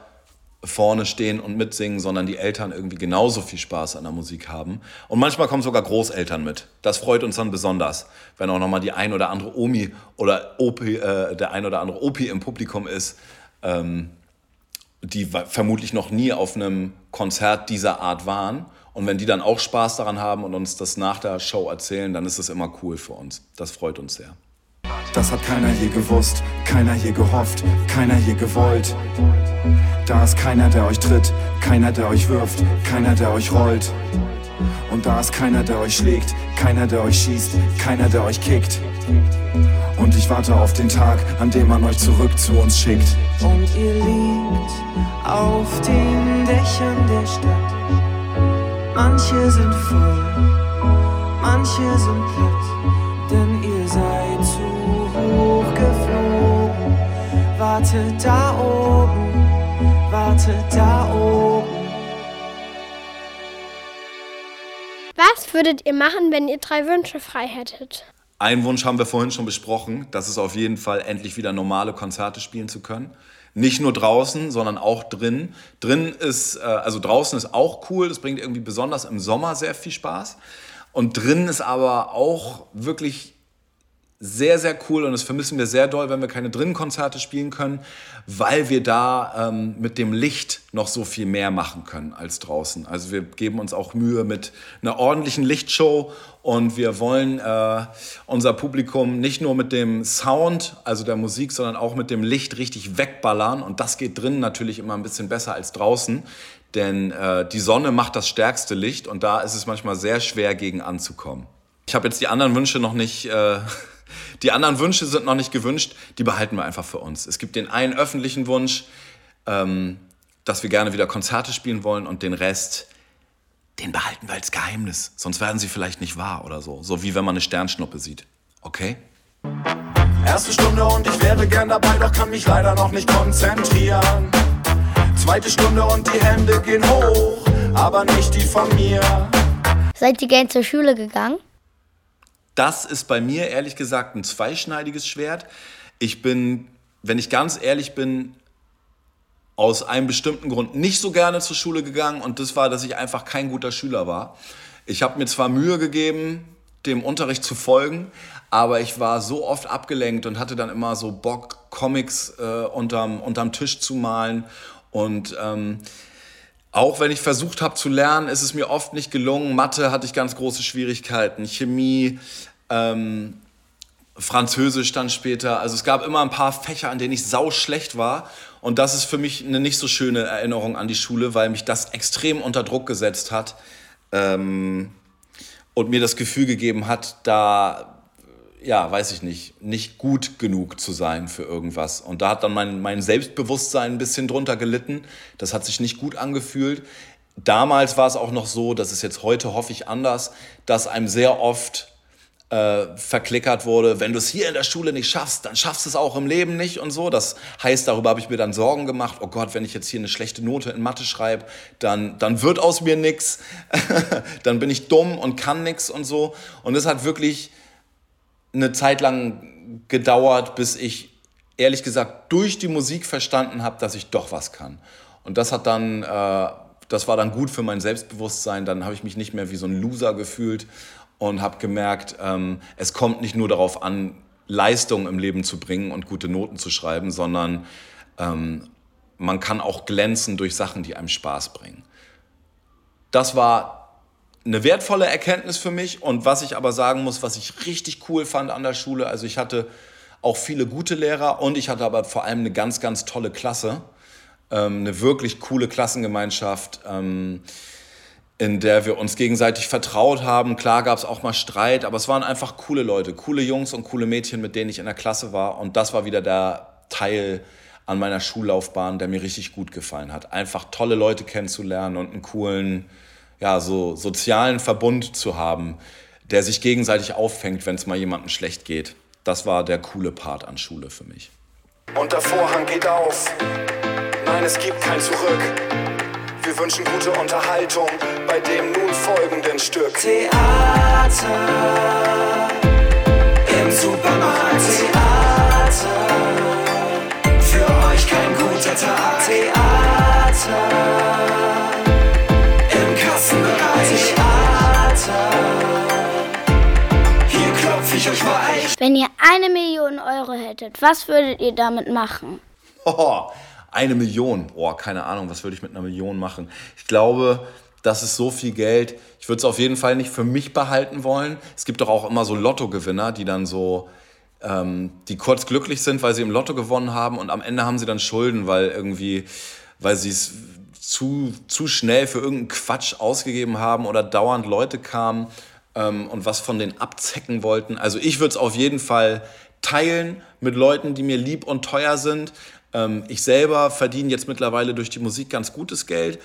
vorne 0.64 1.06
stehen 1.06 1.38
und 1.40 1.56
mitsingen, 1.56 2.00
sondern 2.00 2.26
die 2.26 2.36
Eltern 2.36 2.72
irgendwie 2.72 2.96
genauso 2.96 3.40
viel 3.40 3.58
Spaß 3.58 3.96
an 3.96 4.02
der 4.02 4.12
Musik 4.12 4.48
haben. 4.48 4.80
Und 5.08 5.20
manchmal 5.20 5.48
kommen 5.48 5.62
sogar 5.62 5.82
Großeltern 5.82 6.42
mit. 6.42 6.66
Das 6.82 6.98
freut 6.98 7.22
uns 7.22 7.36
dann 7.36 7.50
besonders, 7.50 8.06
wenn 8.36 8.50
auch 8.50 8.58
nochmal 8.58 8.80
die 8.80 8.92
ein 8.92 9.12
oder 9.12 9.30
andere 9.30 9.56
Omi 9.56 9.90
oder 10.16 10.56
Opi, 10.58 10.96
äh, 10.96 11.36
der 11.36 11.52
ein 11.52 11.64
oder 11.64 11.80
andere 11.80 12.02
Opi 12.02 12.28
im 12.28 12.40
Publikum 12.40 12.86
ist, 12.86 13.18
ähm, 13.62 14.10
die 15.02 15.24
vermutlich 15.24 15.92
noch 15.92 16.10
nie 16.10 16.32
auf 16.32 16.56
einem 16.56 16.92
Konzert 17.10 17.70
dieser 17.70 18.00
Art 18.00 18.26
waren 18.26 18.66
und 18.96 19.06
wenn 19.06 19.18
die 19.18 19.26
dann 19.26 19.42
auch 19.42 19.58
Spaß 19.58 19.96
daran 19.96 20.18
haben 20.18 20.42
und 20.42 20.54
uns 20.54 20.78
das 20.78 20.96
nach 20.96 21.18
der 21.18 21.38
Show 21.38 21.68
erzählen, 21.68 22.14
dann 22.14 22.24
ist 22.24 22.38
es 22.38 22.48
immer 22.48 22.72
cool 22.82 22.96
für 22.96 23.12
uns. 23.12 23.42
Das 23.54 23.70
freut 23.70 23.98
uns 23.98 24.14
sehr. 24.14 24.34
Das 25.12 25.30
hat 25.30 25.42
keiner 25.42 25.70
je 25.74 25.88
gewusst, 25.88 26.42
keiner 26.64 26.94
je 26.94 27.12
gehofft, 27.12 27.62
keiner 27.88 28.16
je 28.16 28.32
gewollt. 28.32 28.96
Da 30.06 30.24
ist 30.24 30.38
keiner, 30.38 30.70
der 30.70 30.86
euch 30.86 30.98
tritt, 30.98 31.30
keiner, 31.60 31.92
der 31.92 32.08
euch 32.08 32.26
wirft, 32.30 32.64
keiner, 32.84 33.14
der 33.14 33.32
euch 33.32 33.52
rollt. 33.52 33.92
Und 34.90 35.04
da 35.04 35.20
ist 35.20 35.30
keiner, 35.30 35.62
der 35.62 35.78
euch 35.78 35.98
schlägt, 35.98 36.34
keiner, 36.56 36.86
der 36.86 37.02
euch 37.02 37.20
schießt, 37.20 37.50
keiner, 37.78 38.08
der 38.08 38.24
euch 38.24 38.40
kickt. 38.40 38.80
Und 39.98 40.16
ich 40.16 40.30
warte 40.30 40.56
auf 40.56 40.72
den 40.72 40.88
Tag, 40.88 41.18
an 41.38 41.50
dem 41.50 41.68
man 41.68 41.84
euch 41.84 41.98
zurück 41.98 42.38
zu 42.38 42.54
uns 42.54 42.78
schickt. 42.78 43.14
Und 43.42 43.68
ihr 43.76 43.92
liegt 43.92 44.72
auf 45.22 45.82
den 45.82 46.46
Dächern 46.46 47.06
der 47.08 47.26
Stadt 47.26 48.15
Manche 48.96 49.50
sind 49.50 49.74
voll, 49.74 50.24
manche 51.40 51.98
sind 51.98 52.24
platt, 52.34 53.30
denn 53.30 53.62
ihr 53.62 53.86
seid 53.86 54.44
zu 54.44 54.66
hoch 55.14 55.74
geflogen. 55.74 56.96
Wartet 57.58 58.24
da 58.24 58.58
oben 58.58 59.26
wartet 60.10 60.72
da 60.72 61.12
oben. 61.12 61.88
Was 65.14 65.52
würdet 65.52 65.86
ihr 65.86 65.94
machen, 65.94 66.30
wenn 66.30 66.48
ihr 66.48 66.58
drei 66.58 66.86
Wünsche 66.86 67.20
frei 67.20 67.46
hättet? 67.46 68.04
Einen 68.38 68.64
Wunsch 68.64 68.84
haben 68.84 68.98
wir 68.98 69.06
vorhin 69.06 69.30
schon 69.30 69.46
besprochen. 69.46 70.06
Das 70.10 70.28
ist 70.28 70.38
auf 70.38 70.54
jeden 70.56 70.76
Fall 70.76 71.00
endlich 71.00 71.36
wieder 71.36 71.52
normale 71.52 71.92
Konzerte 71.92 72.40
spielen 72.40 72.68
zu 72.68 72.80
können. 72.80 73.10
Nicht 73.58 73.80
nur 73.80 73.94
draußen, 73.94 74.50
sondern 74.50 74.76
auch 74.76 75.02
drin. 75.04 75.54
Drin 75.80 76.08
ist, 76.08 76.56
äh, 76.56 76.60
also 76.60 76.98
draußen 76.98 77.38
ist 77.38 77.54
auch 77.54 77.88
cool. 77.88 78.10
Das 78.10 78.18
bringt 78.18 78.38
irgendwie 78.38 78.60
besonders 78.60 79.06
im 79.06 79.18
Sommer 79.18 79.54
sehr 79.54 79.74
viel 79.74 79.92
Spaß. 79.92 80.36
Und 80.92 81.16
drin 81.16 81.48
ist 81.48 81.62
aber 81.62 82.12
auch 82.12 82.66
wirklich 82.74 83.35
sehr, 84.18 84.58
sehr 84.58 84.78
cool 84.88 85.04
und 85.04 85.12
das 85.12 85.22
vermissen 85.22 85.58
wir 85.58 85.66
sehr 85.66 85.88
doll, 85.88 86.08
wenn 86.08 86.20
wir 86.20 86.28
keine 86.28 86.48
Drinnenkonzerte 86.48 87.18
spielen 87.18 87.50
können, 87.50 87.80
weil 88.26 88.70
wir 88.70 88.82
da 88.82 89.48
ähm, 89.48 89.74
mit 89.78 89.98
dem 89.98 90.14
Licht 90.14 90.62
noch 90.72 90.88
so 90.88 91.04
viel 91.04 91.26
mehr 91.26 91.50
machen 91.50 91.84
können 91.84 92.14
als 92.14 92.38
draußen. 92.38 92.86
Also 92.86 93.10
wir 93.10 93.22
geben 93.22 93.58
uns 93.58 93.74
auch 93.74 93.92
Mühe 93.92 94.24
mit 94.24 94.52
einer 94.80 94.98
ordentlichen 94.98 95.44
Lichtshow 95.44 96.12
und 96.40 96.78
wir 96.78 96.98
wollen 96.98 97.40
äh, 97.40 97.86
unser 98.24 98.54
Publikum 98.54 99.20
nicht 99.20 99.42
nur 99.42 99.54
mit 99.54 99.70
dem 99.72 100.02
Sound, 100.04 100.76
also 100.84 101.04
der 101.04 101.16
Musik, 101.16 101.52
sondern 101.52 101.76
auch 101.76 101.94
mit 101.94 102.10
dem 102.10 102.22
Licht 102.22 102.56
richtig 102.56 102.96
wegballern 102.96 103.62
und 103.62 103.80
das 103.80 103.98
geht 103.98 104.16
drinnen 104.16 104.40
natürlich 104.40 104.78
immer 104.78 104.94
ein 104.94 105.02
bisschen 105.02 105.28
besser 105.28 105.52
als 105.52 105.72
draußen. 105.72 106.22
Denn 106.74 107.10
äh, 107.10 107.46
die 107.48 107.60
Sonne 107.60 107.92
macht 107.92 108.16
das 108.16 108.28
stärkste 108.28 108.74
Licht 108.74 109.08
und 109.08 109.22
da 109.22 109.40
ist 109.40 109.54
es 109.54 109.66
manchmal 109.66 109.96
sehr 109.96 110.20
schwer 110.20 110.54
gegen 110.54 110.80
anzukommen. 110.80 111.46
Ich 111.88 111.94
habe 111.94 112.08
jetzt 112.08 112.20
die 112.20 112.26
anderen 112.26 112.54
Wünsche 112.54 112.78
noch 112.78 112.92
nicht 112.94 113.26
äh, 113.26 113.58
die 114.42 114.52
anderen 114.52 114.78
Wünsche 114.78 115.06
sind 115.06 115.24
noch 115.24 115.34
nicht 115.34 115.52
gewünscht, 115.52 115.94
die 116.18 116.24
behalten 116.24 116.56
wir 116.56 116.64
einfach 116.64 116.84
für 116.84 116.98
uns. 116.98 117.26
Es 117.26 117.38
gibt 117.38 117.56
den 117.56 117.68
einen 117.68 117.94
öffentlichen 117.94 118.46
Wunsch, 118.46 118.84
ähm, 119.46 119.98
dass 120.44 120.62
wir 120.62 120.70
gerne 120.70 120.92
wieder 120.92 121.06
Konzerte 121.06 121.52
spielen 121.52 121.84
wollen 121.84 122.06
und 122.06 122.22
den 122.22 122.32
Rest, 122.32 122.86
den 123.80 123.92
behalten 123.92 124.28
wir 124.28 124.34
als 124.34 124.50
Geheimnis. 124.50 125.12
Sonst 125.16 125.40
werden 125.40 125.58
sie 125.58 125.68
vielleicht 125.68 126.00
nicht 126.00 126.16
wahr 126.16 126.44
oder 126.44 126.62
so. 126.62 126.82
So 126.82 127.02
wie 127.02 127.14
wenn 127.14 127.24
man 127.24 127.34
eine 127.34 127.40
Sternschnuppe 127.40 127.98
sieht. 127.98 128.24
Okay? 128.62 128.96
Erste 130.24 130.52
Stunde 130.52 130.84
und 130.84 131.06
ich 131.06 131.22
wäre 131.22 131.46
gern 131.46 131.68
dabei, 131.68 131.96
doch 131.98 132.12
kann 132.12 132.30
mich 132.30 132.46
leider 132.46 132.74
noch 132.74 132.90
nicht 132.90 133.08
konzentrieren. 133.08 134.30
Zweite 135.16 135.50
Stunde 135.50 135.84
und 135.84 136.06
die 136.06 136.20
Hände 136.20 136.60
gehen 136.62 136.88
hoch, 136.88 137.46
aber 137.74 138.04
nicht 138.04 138.34
die 138.34 138.40
von 138.40 138.68
mir. 138.74 139.00
Seid 139.94 140.20
ihr 140.22 140.28
gern 140.28 140.48
zur 140.48 140.62
Schule 140.62 140.94
gegangen? 140.94 141.38
Das 142.56 142.84
ist 142.86 143.04
bei 143.04 143.20
mir 143.20 143.48
ehrlich 143.48 143.76
gesagt 143.76 144.16
ein 144.16 144.24
zweischneidiges 144.24 145.06
Schwert. 145.06 145.46
Ich 146.00 146.22
bin, 146.22 146.66
wenn 147.02 147.18
ich 147.18 147.30
ganz 147.30 147.60
ehrlich 147.62 147.94
bin, 147.94 148.34
aus 149.56 149.82
einem 149.82 150.06
bestimmten 150.06 150.48
Grund 150.48 150.74
nicht 150.74 151.00
so 151.00 151.12
gerne 151.12 151.40
zur 151.40 151.54
Schule 151.54 151.82
gegangen 151.82 152.20
und 152.20 152.40
das 152.40 152.56
war, 152.56 152.68
dass 152.68 152.82
ich 152.82 152.96
einfach 152.96 153.24
kein 153.24 153.50
guter 153.50 153.72
Schüler 153.72 154.06
war. 154.06 154.36
Ich 154.86 155.02
habe 155.02 155.18
mir 155.18 155.26
zwar 155.26 155.48
Mühe 155.48 155.78
gegeben, 155.78 156.44
dem 156.86 157.02
Unterricht 157.02 157.44
zu 157.44 157.54
folgen, 157.54 158.10
aber 158.50 158.80
ich 158.80 159.00
war 159.00 159.20
so 159.20 159.46
oft 159.46 159.66
abgelenkt 159.66 160.24
und 160.24 160.38
hatte 160.38 160.56
dann 160.56 160.70
immer 160.70 160.96
so 160.96 161.12
Bock, 161.12 161.70
Comics 161.70 162.34
äh, 162.38 162.42
unterm, 162.42 163.20
unterm 163.20 163.52
Tisch 163.52 163.80
zu 163.80 163.94
malen 163.94 164.44
und 164.90 165.36
ähm, 165.38 165.78
auch 166.72 167.00
wenn 167.00 167.10
ich 167.10 167.20
versucht 167.20 167.62
habe 167.62 167.74
zu 167.74 167.88
lernen, 167.88 168.28
ist 168.28 168.42
es 168.42 168.54
mir 168.54 168.68
oft 168.68 168.92
nicht 168.92 169.10
gelungen. 169.10 169.54
Mathe 169.54 169.90
hatte 169.90 170.06
ich 170.06 170.12
ganz 170.12 170.36
große 170.36 170.62
Schwierigkeiten, 170.62 171.46
Chemie, 171.46 172.18
ähm, 172.68 173.40
Französisch 174.18 174.92
dann 174.92 175.10
später. 175.10 175.60
Also 175.60 175.74
es 175.74 175.84
gab 175.84 176.04
immer 176.04 176.22
ein 176.22 176.30
paar 176.30 176.52
Fächer, 176.52 176.90
an 176.90 176.98
denen 176.98 177.12
ich 177.12 177.26
sau 177.26 177.50
schlecht 177.50 177.96
war. 177.96 178.30
Und 178.60 178.78
das 178.78 178.94
ist 178.94 179.04
für 179.04 179.18
mich 179.18 179.44
eine 179.44 179.60
nicht 179.60 179.78
so 179.78 179.88
schöne 179.88 180.20
Erinnerung 180.20 180.76
an 180.76 180.88
die 180.88 180.94
Schule, 180.94 181.34
weil 181.34 181.50
mich 181.50 181.64
das 181.64 181.90
extrem 181.90 182.40
unter 182.40 182.62
Druck 182.62 182.86
gesetzt 182.86 183.30
hat 183.30 183.56
ähm, 184.12 184.90
und 185.74 185.90
mir 185.90 186.00
das 186.00 186.16
Gefühl 186.16 186.46
gegeben 186.46 186.86
hat, 186.86 187.16
da 187.24 187.95
ja, 188.66 188.90
weiß 188.90 189.12
ich 189.12 189.22
nicht, 189.22 189.62
nicht 189.62 189.96
gut 189.96 190.40
genug 190.40 190.80
zu 190.80 190.92
sein 190.92 191.28
für 191.28 191.44
irgendwas. 191.44 192.00
Und 192.00 192.20
da 192.20 192.30
hat 192.30 192.42
dann 192.42 192.52
mein, 192.52 192.80
mein 192.82 193.00
Selbstbewusstsein 193.00 193.92
ein 193.92 193.98
bisschen 193.98 194.26
drunter 194.26 194.56
gelitten. 194.56 195.04
Das 195.38 195.54
hat 195.54 195.64
sich 195.64 195.78
nicht 195.78 195.98
gut 195.98 196.16
angefühlt. 196.16 196.82
Damals 197.36 197.96
war 197.96 198.08
es 198.08 198.16
auch 198.16 198.32
noch 198.32 198.46
so, 198.46 198.74
das 198.74 198.90
ist 198.90 199.02
jetzt 199.02 199.22
heute 199.22 199.54
hoffe 199.54 199.70
ich 199.70 199.86
anders, 199.86 200.32
dass 200.64 200.88
einem 200.88 201.06
sehr 201.06 201.38
oft 201.38 201.92
äh, 202.50 202.96
verklickert 202.96 203.66
wurde, 203.66 204.00
wenn 204.00 204.12
du 204.12 204.18
es 204.18 204.28
hier 204.28 204.48
in 204.48 204.54
der 204.54 204.62
Schule 204.64 204.92
nicht 204.92 205.10
schaffst, 205.10 205.44
dann 205.44 205.54
schaffst 205.54 205.84
du 205.84 205.90
es 205.90 205.96
auch 205.96 206.16
im 206.16 206.26
Leben 206.26 206.56
nicht 206.56 206.80
und 206.80 206.90
so. 206.90 207.10
Das 207.10 207.36
heißt, 207.62 207.86
darüber 207.86 208.10
habe 208.10 208.20
ich 208.20 208.30
mir 208.30 208.36
dann 208.36 208.52
Sorgen 208.52 208.86
gemacht, 208.86 209.18
oh 209.20 209.28
Gott, 209.28 209.54
wenn 209.54 209.64
ich 209.64 209.74
jetzt 209.74 209.88
hier 209.88 210.00
eine 210.00 210.08
schlechte 210.08 210.44
Note 210.44 210.70
in 210.70 210.82
Mathe 210.82 211.04
schreibe, 211.04 211.44
dann, 211.78 212.18
dann 212.18 212.42
wird 212.42 212.58
aus 212.58 212.80
mir 212.80 212.96
nichts, 212.96 213.40
dann 214.42 214.58
bin 214.58 214.70
ich 214.70 214.88
dumm 214.88 215.18
und 215.18 215.36
kann 215.36 215.62
nichts 215.62 215.88
und 215.88 216.04
so. 216.04 216.34
Und 216.62 216.74
es 216.74 216.86
hat 216.86 217.04
wirklich 217.04 217.50
eine 218.56 218.72
Zeit 218.72 219.00
lang 219.00 219.82
gedauert, 219.88 220.54
bis 220.54 220.76
ich 220.76 221.10
ehrlich 221.56 221.82
gesagt 221.82 222.32
durch 222.32 222.58
die 222.58 222.68
Musik 222.68 223.06
verstanden 223.06 223.62
habe, 223.62 223.78
dass 223.78 223.94
ich 223.94 224.10
doch 224.10 224.32
was 224.32 224.52
kann. 224.52 224.78
Und 225.24 225.38
das 225.38 225.52
hat 225.52 225.66
dann, 225.66 226.02
äh, 226.02 226.48
das 226.88 227.08
war 227.08 227.16
dann 227.16 227.32
gut 227.32 227.50
für 227.50 227.62
mein 227.62 227.80
Selbstbewusstsein. 227.80 228.64
Dann 228.64 228.84
habe 228.84 228.94
ich 228.94 229.04
mich 229.04 229.16
nicht 229.16 229.34
mehr 229.34 229.50
wie 229.50 229.56
so 229.56 229.66
ein 229.66 229.80
Loser 229.80 230.14
gefühlt 230.14 230.66
und 231.18 231.40
habe 231.40 231.58
gemerkt, 231.58 232.16
ähm, 232.20 232.60
es 232.76 232.92
kommt 232.92 233.20
nicht 233.20 233.34
nur 233.34 233.48
darauf 233.48 233.82
an, 233.82 234.14
Leistung 234.48 235.08
im 235.08 235.18
Leben 235.18 235.42
zu 235.42 235.58
bringen 235.58 235.90
und 235.90 236.06
gute 236.06 236.28
Noten 236.28 236.56
zu 236.56 236.70
schreiben, 236.70 237.10
sondern 237.10 237.66
ähm, 238.18 238.68
man 239.18 239.40
kann 239.40 239.60
auch 239.60 239.86
glänzen 239.86 240.36
durch 240.36 240.54
Sachen, 240.54 240.82
die 240.82 240.94
einem 240.94 241.08
Spaß 241.08 241.52
bringen. 241.52 241.82
Das 243.10 243.34
war 243.34 243.85
eine 244.46 244.64
wertvolle 244.64 245.06
Erkenntnis 245.06 245.58
für 245.58 245.70
mich. 245.70 246.02
Und 246.02 246.24
was 246.24 246.42
ich 246.42 246.56
aber 246.56 246.72
sagen 246.72 247.02
muss, 247.02 247.22
was 247.22 247.36
ich 247.36 247.66
richtig 247.66 248.08
cool 248.08 248.24
fand 248.24 248.50
an 248.50 248.62
der 248.62 248.74
Schule, 248.74 249.06
also 249.06 249.26
ich 249.26 249.38
hatte 249.38 249.66
auch 250.22 250.36
viele 250.36 250.66
gute 250.66 250.94
Lehrer 250.94 251.42
und 251.42 251.58
ich 251.58 251.68
hatte 251.68 251.84
aber 251.84 252.04
vor 252.04 252.24
allem 252.24 252.40
eine 252.40 252.50
ganz, 252.50 252.80
ganz 252.80 253.04
tolle 253.04 253.30
Klasse. 253.30 253.82
Ähm, 254.50 254.80
eine 254.80 255.00
wirklich 255.00 255.40
coole 255.40 255.68
Klassengemeinschaft, 255.68 256.80
ähm, 256.88 257.42
in 258.38 258.60
der 258.60 258.86
wir 258.86 258.98
uns 258.98 259.16
gegenseitig 259.16 259.66
vertraut 259.66 260.22
haben. 260.22 260.56
Klar 260.56 260.82
gab 260.82 260.98
es 260.98 261.04
auch 261.04 261.22
mal 261.22 261.32
Streit, 261.32 261.84
aber 261.84 261.96
es 261.96 262.06
waren 262.06 262.22
einfach 262.22 262.56
coole 262.56 262.82
Leute, 262.82 263.14
coole 263.14 263.42
Jungs 263.42 263.72
und 263.72 263.84
coole 263.84 264.06
Mädchen, 264.06 264.40
mit 264.40 264.54
denen 264.54 264.70
ich 264.70 264.78
in 264.78 264.84
der 264.84 264.94
Klasse 264.94 265.32
war. 265.32 265.58
Und 265.58 265.76
das 265.76 265.92
war 265.92 266.04
wieder 266.04 266.22
der 266.22 266.66
Teil 266.88 267.42
an 267.86 267.98
meiner 267.98 268.20
Schullaufbahn, 268.20 268.98
der 268.98 269.08
mir 269.08 269.22
richtig 269.22 269.52
gut 269.52 269.72
gefallen 269.72 270.12
hat. 270.12 270.32
Einfach 270.32 270.66
tolle 270.70 270.96
Leute 270.96 271.24
kennenzulernen 271.24 271.96
und 271.96 272.12
einen 272.12 272.22
coolen, 272.22 272.86
ja, 273.40 273.60
so 273.60 273.96
sozialen 273.96 274.60
Verbund 274.60 275.16
zu 275.16 275.36
haben, 275.36 275.78
der 276.24 276.42
sich 276.42 276.60
gegenseitig 276.60 277.14
auffängt, 277.14 277.66
wenn 277.66 277.76
es 277.76 277.86
mal 277.86 277.96
jemandem 277.96 278.28
schlecht 278.28 278.64
geht. 278.64 278.94
Das 279.24 279.46
war 279.46 279.64
der 279.64 279.78
coole 279.78 280.12
Part 280.12 280.46
an 280.46 280.58
Schule 280.58 280.90
für 280.90 281.04
mich. 281.04 281.30
Und 281.98 282.12
der 282.12 282.20
Vorhang 282.20 282.66
geht 282.66 282.86
auf. 282.86 283.34
Nein, 284.24 284.44
es 284.44 284.58
gibt 284.58 284.80
kein 284.80 285.00
Zurück. 285.00 285.40
Wir 286.42 286.58
wünschen 286.58 286.84
gute 286.84 287.10
Unterhaltung 287.12 287.88
bei 288.26 288.38
dem 288.40 288.72
nun 288.72 288.92
folgenden 288.92 289.58
Stück. 289.58 289.98
Theater 289.98 290.30
im 293.60 293.70
Supermarkt. 293.70 294.60
Theater 294.78 296.06
für 297.40 297.66
euch 297.88 298.06
kein 298.06 298.34
guter 298.36 298.76
Tag. 298.76 299.26
Theater 299.26 301.15
Wenn 308.78 308.94
ihr 308.94 309.06
eine 309.18 309.48
Million 309.48 309.98
Euro 309.98 310.32
hättet, 310.32 310.82
was 310.82 311.08
würdet 311.08 311.40
ihr 311.40 311.52
damit 311.52 311.90
machen? 311.90 312.40
Oh, 312.84 313.22
eine 313.70 313.94
Million. 313.94 314.46
Oh, 314.54 314.72
keine 314.74 315.04
Ahnung, 315.04 315.30
was 315.30 315.42
würde 315.42 315.56
ich 315.56 315.62
mit 315.62 315.70
einer 315.70 315.82
Million 315.82 316.18
machen? 316.18 316.50
Ich 316.76 316.86
glaube, 316.86 317.46
das 317.82 318.02
ist 318.02 318.16
so 318.16 318.30
viel 318.30 318.52
Geld. 318.52 318.98
Ich 319.18 319.28
würde 319.28 319.38
es 319.38 319.44
auf 319.44 319.58
jeden 319.58 319.76
Fall 319.76 319.96
nicht 319.96 320.10
für 320.10 320.24
mich 320.24 320.52
behalten 320.52 321.04
wollen. 321.04 321.38
Es 321.56 321.64
gibt 321.64 321.80
doch 321.80 321.88
auch 321.88 322.08
immer 322.08 322.24
so 322.24 322.34
Lottogewinner, 322.34 323.12
die 323.12 323.24
dann 323.24 323.46
so, 323.46 323.88
ähm, 324.42 324.92
die 325.08 325.16
kurz 325.16 325.46
glücklich 325.46 325.82
sind, 325.82 326.02
weil 326.02 326.14
sie 326.14 326.22
im 326.22 326.30
Lotto 326.30 326.54
gewonnen 326.54 326.92
haben 326.92 327.16
und 327.18 327.30
am 327.30 327.40
Ende 327.40 327.64
haben 327.64 327.78
sie 327.78 327.86
dann 327.86 327.98
Schulden, 327.98 328.46
weil 328.46 328.68
irgendwie, 328.68 329.24
weil 329.78 329.96
sie 329.96 330.10
es 330.10 330.32
zu, 330.78 331.32
zu 331.48 331.66
schnell 331.66 332.06
für 332.06 332.18
irgendeinen 332.18 332.48
Quatsch 332.48 332.94
ausgegeben 332.98 333.58
haben 333.58 333.86
oder 333.86 334.02
dauernd 334.02 334.46
Leute 334.46 334.78
kamen 334.78 335.28
ähm, 335.76 336.08
und 336.08 336.24
was 336.24 336.40
von 336.40 336.58
denen 336.58 336.80
abzecken 336.80 337.44
wollten. 337.44 337.78
Also 337.78 337.98
ich 337.98 338.18
würde 338.18 338.30
es 338.30 338.36
auf 338.36 338.56
jeden 338.56 338.80
Fall 338.80 339.22
teilen 339.62 340.20
mit 340.40 340.56
Leuten, 340.56 340.94
die 340.94 341.04
mir 341.04 341.16
lieb 341.16 341.44
und 341.44 341.64
teuer 341.64 341.96
sind. 341.96 342.32
Ähm, 342.72 343.04
ich 343.06 343.22
selber 343.22 343.70
verdiene 343.70 344.10
jetzt 344.10 344.26
mittlerweile 344.26 344.74
durch 344.74 344.90
die 344.90 344.98
Musik 344.98 345.30
ganz 345.30 345.52
gutes 345.52 345.86
Geld 345.86 346.18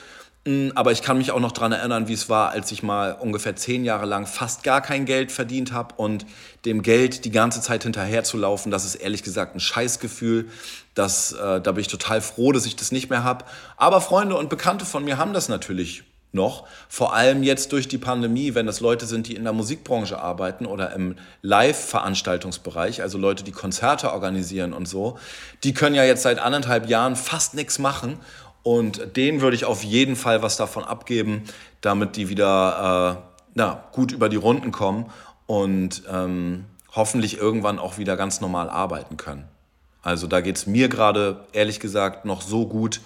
Mm, 0.46 0.70
aber 0.74 0.91
ich 0.91 1.03
kann 1.03 1.20
mich 1.20 1.31
auch 1.31 1.39
noch 1.39 1.51
daran 1.51 1.72
erinnern, 1.72 2.08
wie 2.08 2.13
es 2.13 2.27
war, 2.27 2.50
als 2.50 2.72
ich 2.72 2.81
mal 2.81 3.13
ungefähr 3.13 3.55
zehn 3.55 3.86
Jahre 3.86 4.08
lang 4.08 4.25
fast 4.25 4.63
gar 4.63 4.81
kein 4.81 5.05
Geld 5.05 5.31
verdient 5.31 5.72
habe 5.72 5.93
und 5.98 6.25
dem 6.65 6.81
Geld 6.81 7.25
die 7.25 7.31
ganze 7.31 7.62
Zeit 7.62 7.84
hinterherzulaufen, 7.84 8.72
das 8.72 8.84
ist 8.84 8.96
ehrlich 8.96 9.22
gesagt 9.22 9.55
ein 9.55 9.60
Scheißgefühl. 9.60 10.50
Das, 10.96 11.34
äh, 11.34 11.62
da 11.62 11.72
bin 11.72 11.81
ich 11.81 11.88
total 11.88 12.22
froh, 12.22 12.51
dass 12.51 12.65
ich 12.65 12.75
das 12.75 12.91
nicht 12.91 13.10
mehr 13.10 13.24
habe. 13.24 13.46
Aber 13.77 14.01
Freunde 14.01 14.36
und 14.36 14.50
Bekannte 14.50 14.86
von 14.86 15.05
mir 15.05 15.17
haben 15.17 15.34
das 15.34 15.48
natürlich 15.48 16.03
noch. 16.33 16.67
Vor 16.88 17.13
allem 17.13 17.43
jetzt 17.43 17.71
durch 17.71 17.88
die 17.88 17.97
Pandemie, 17.97 18.55
wenn 18.55 18.65
das 18.65 18.79
Leute 18.79 19.05
sind, 19.05 19.27
die 19.27 19.35
in 19.35 19.43
der 19.43 19.53
Musikbranche 19.53 20.19
arbeiten 20.19 20.65
oder 20.65 20.93
im 20.93 21.15
Live-Veranstaltungsbereich, 21.41 23.01
also 23.01 23.17
Leute, 23.17 23.43
die 23.43 23.51
Konzerte 23.51 24.11
organisieren 24.13 24.73
und 24.73 24.88
so, 24.88 25.17
die 25.63 25.73
können 25.73 25.95
ja 25.95 26.03
jetzt 26.03 26.23
seit 26.23 26.39
anderthalb 26.39 26.88
Jahren 26.88 27.15
fast 27.15 27.53
nichts 27.53 27.79
machen. 27.79 28.17
Und 28.63 29.17
denen 29.17 29.41
würde 29.41 29.55
ich 29.55 29.65
auf 29.65 29.83
jeden 29.83 30.15
Fall 30.15 30.43
was 30.43 30.55
davon 30.55 30.83
abgeben, 30.83 31.43
damit 31.81 32.15
die 32.15 32.29
wieder 32.29 33.17
äh, 33.17 33.31
na, 33.55 33.83
gut 33.91 34.11
über 34.11 34.29
die 34.29 34.35
Runden 34.35 34.71
kommen 34.71 35.07
und 35.47 36.03
ähm, 36.09 36.65
hoffentlich 36.93 37.38
irgendwann 37.38 37.79
auch 37.79 37.97
wieder 37.97 38.17
ganz 38.17 38.39
normal 38.39 38.69
arbeiten 38.69 39.17
können. 39.17 39.45
Also 40.03 40.27
da 40.27 40.41
geht 40.41 40.57
es 40.57 40.67
mir 40.67 40.89
gerade, 40.89 41.45
ehrlich 41.53 41.79
gesagt, 41.79 42.25
noch 42.25 42.41
so 42.41 42.67
gut, 42.67 43.01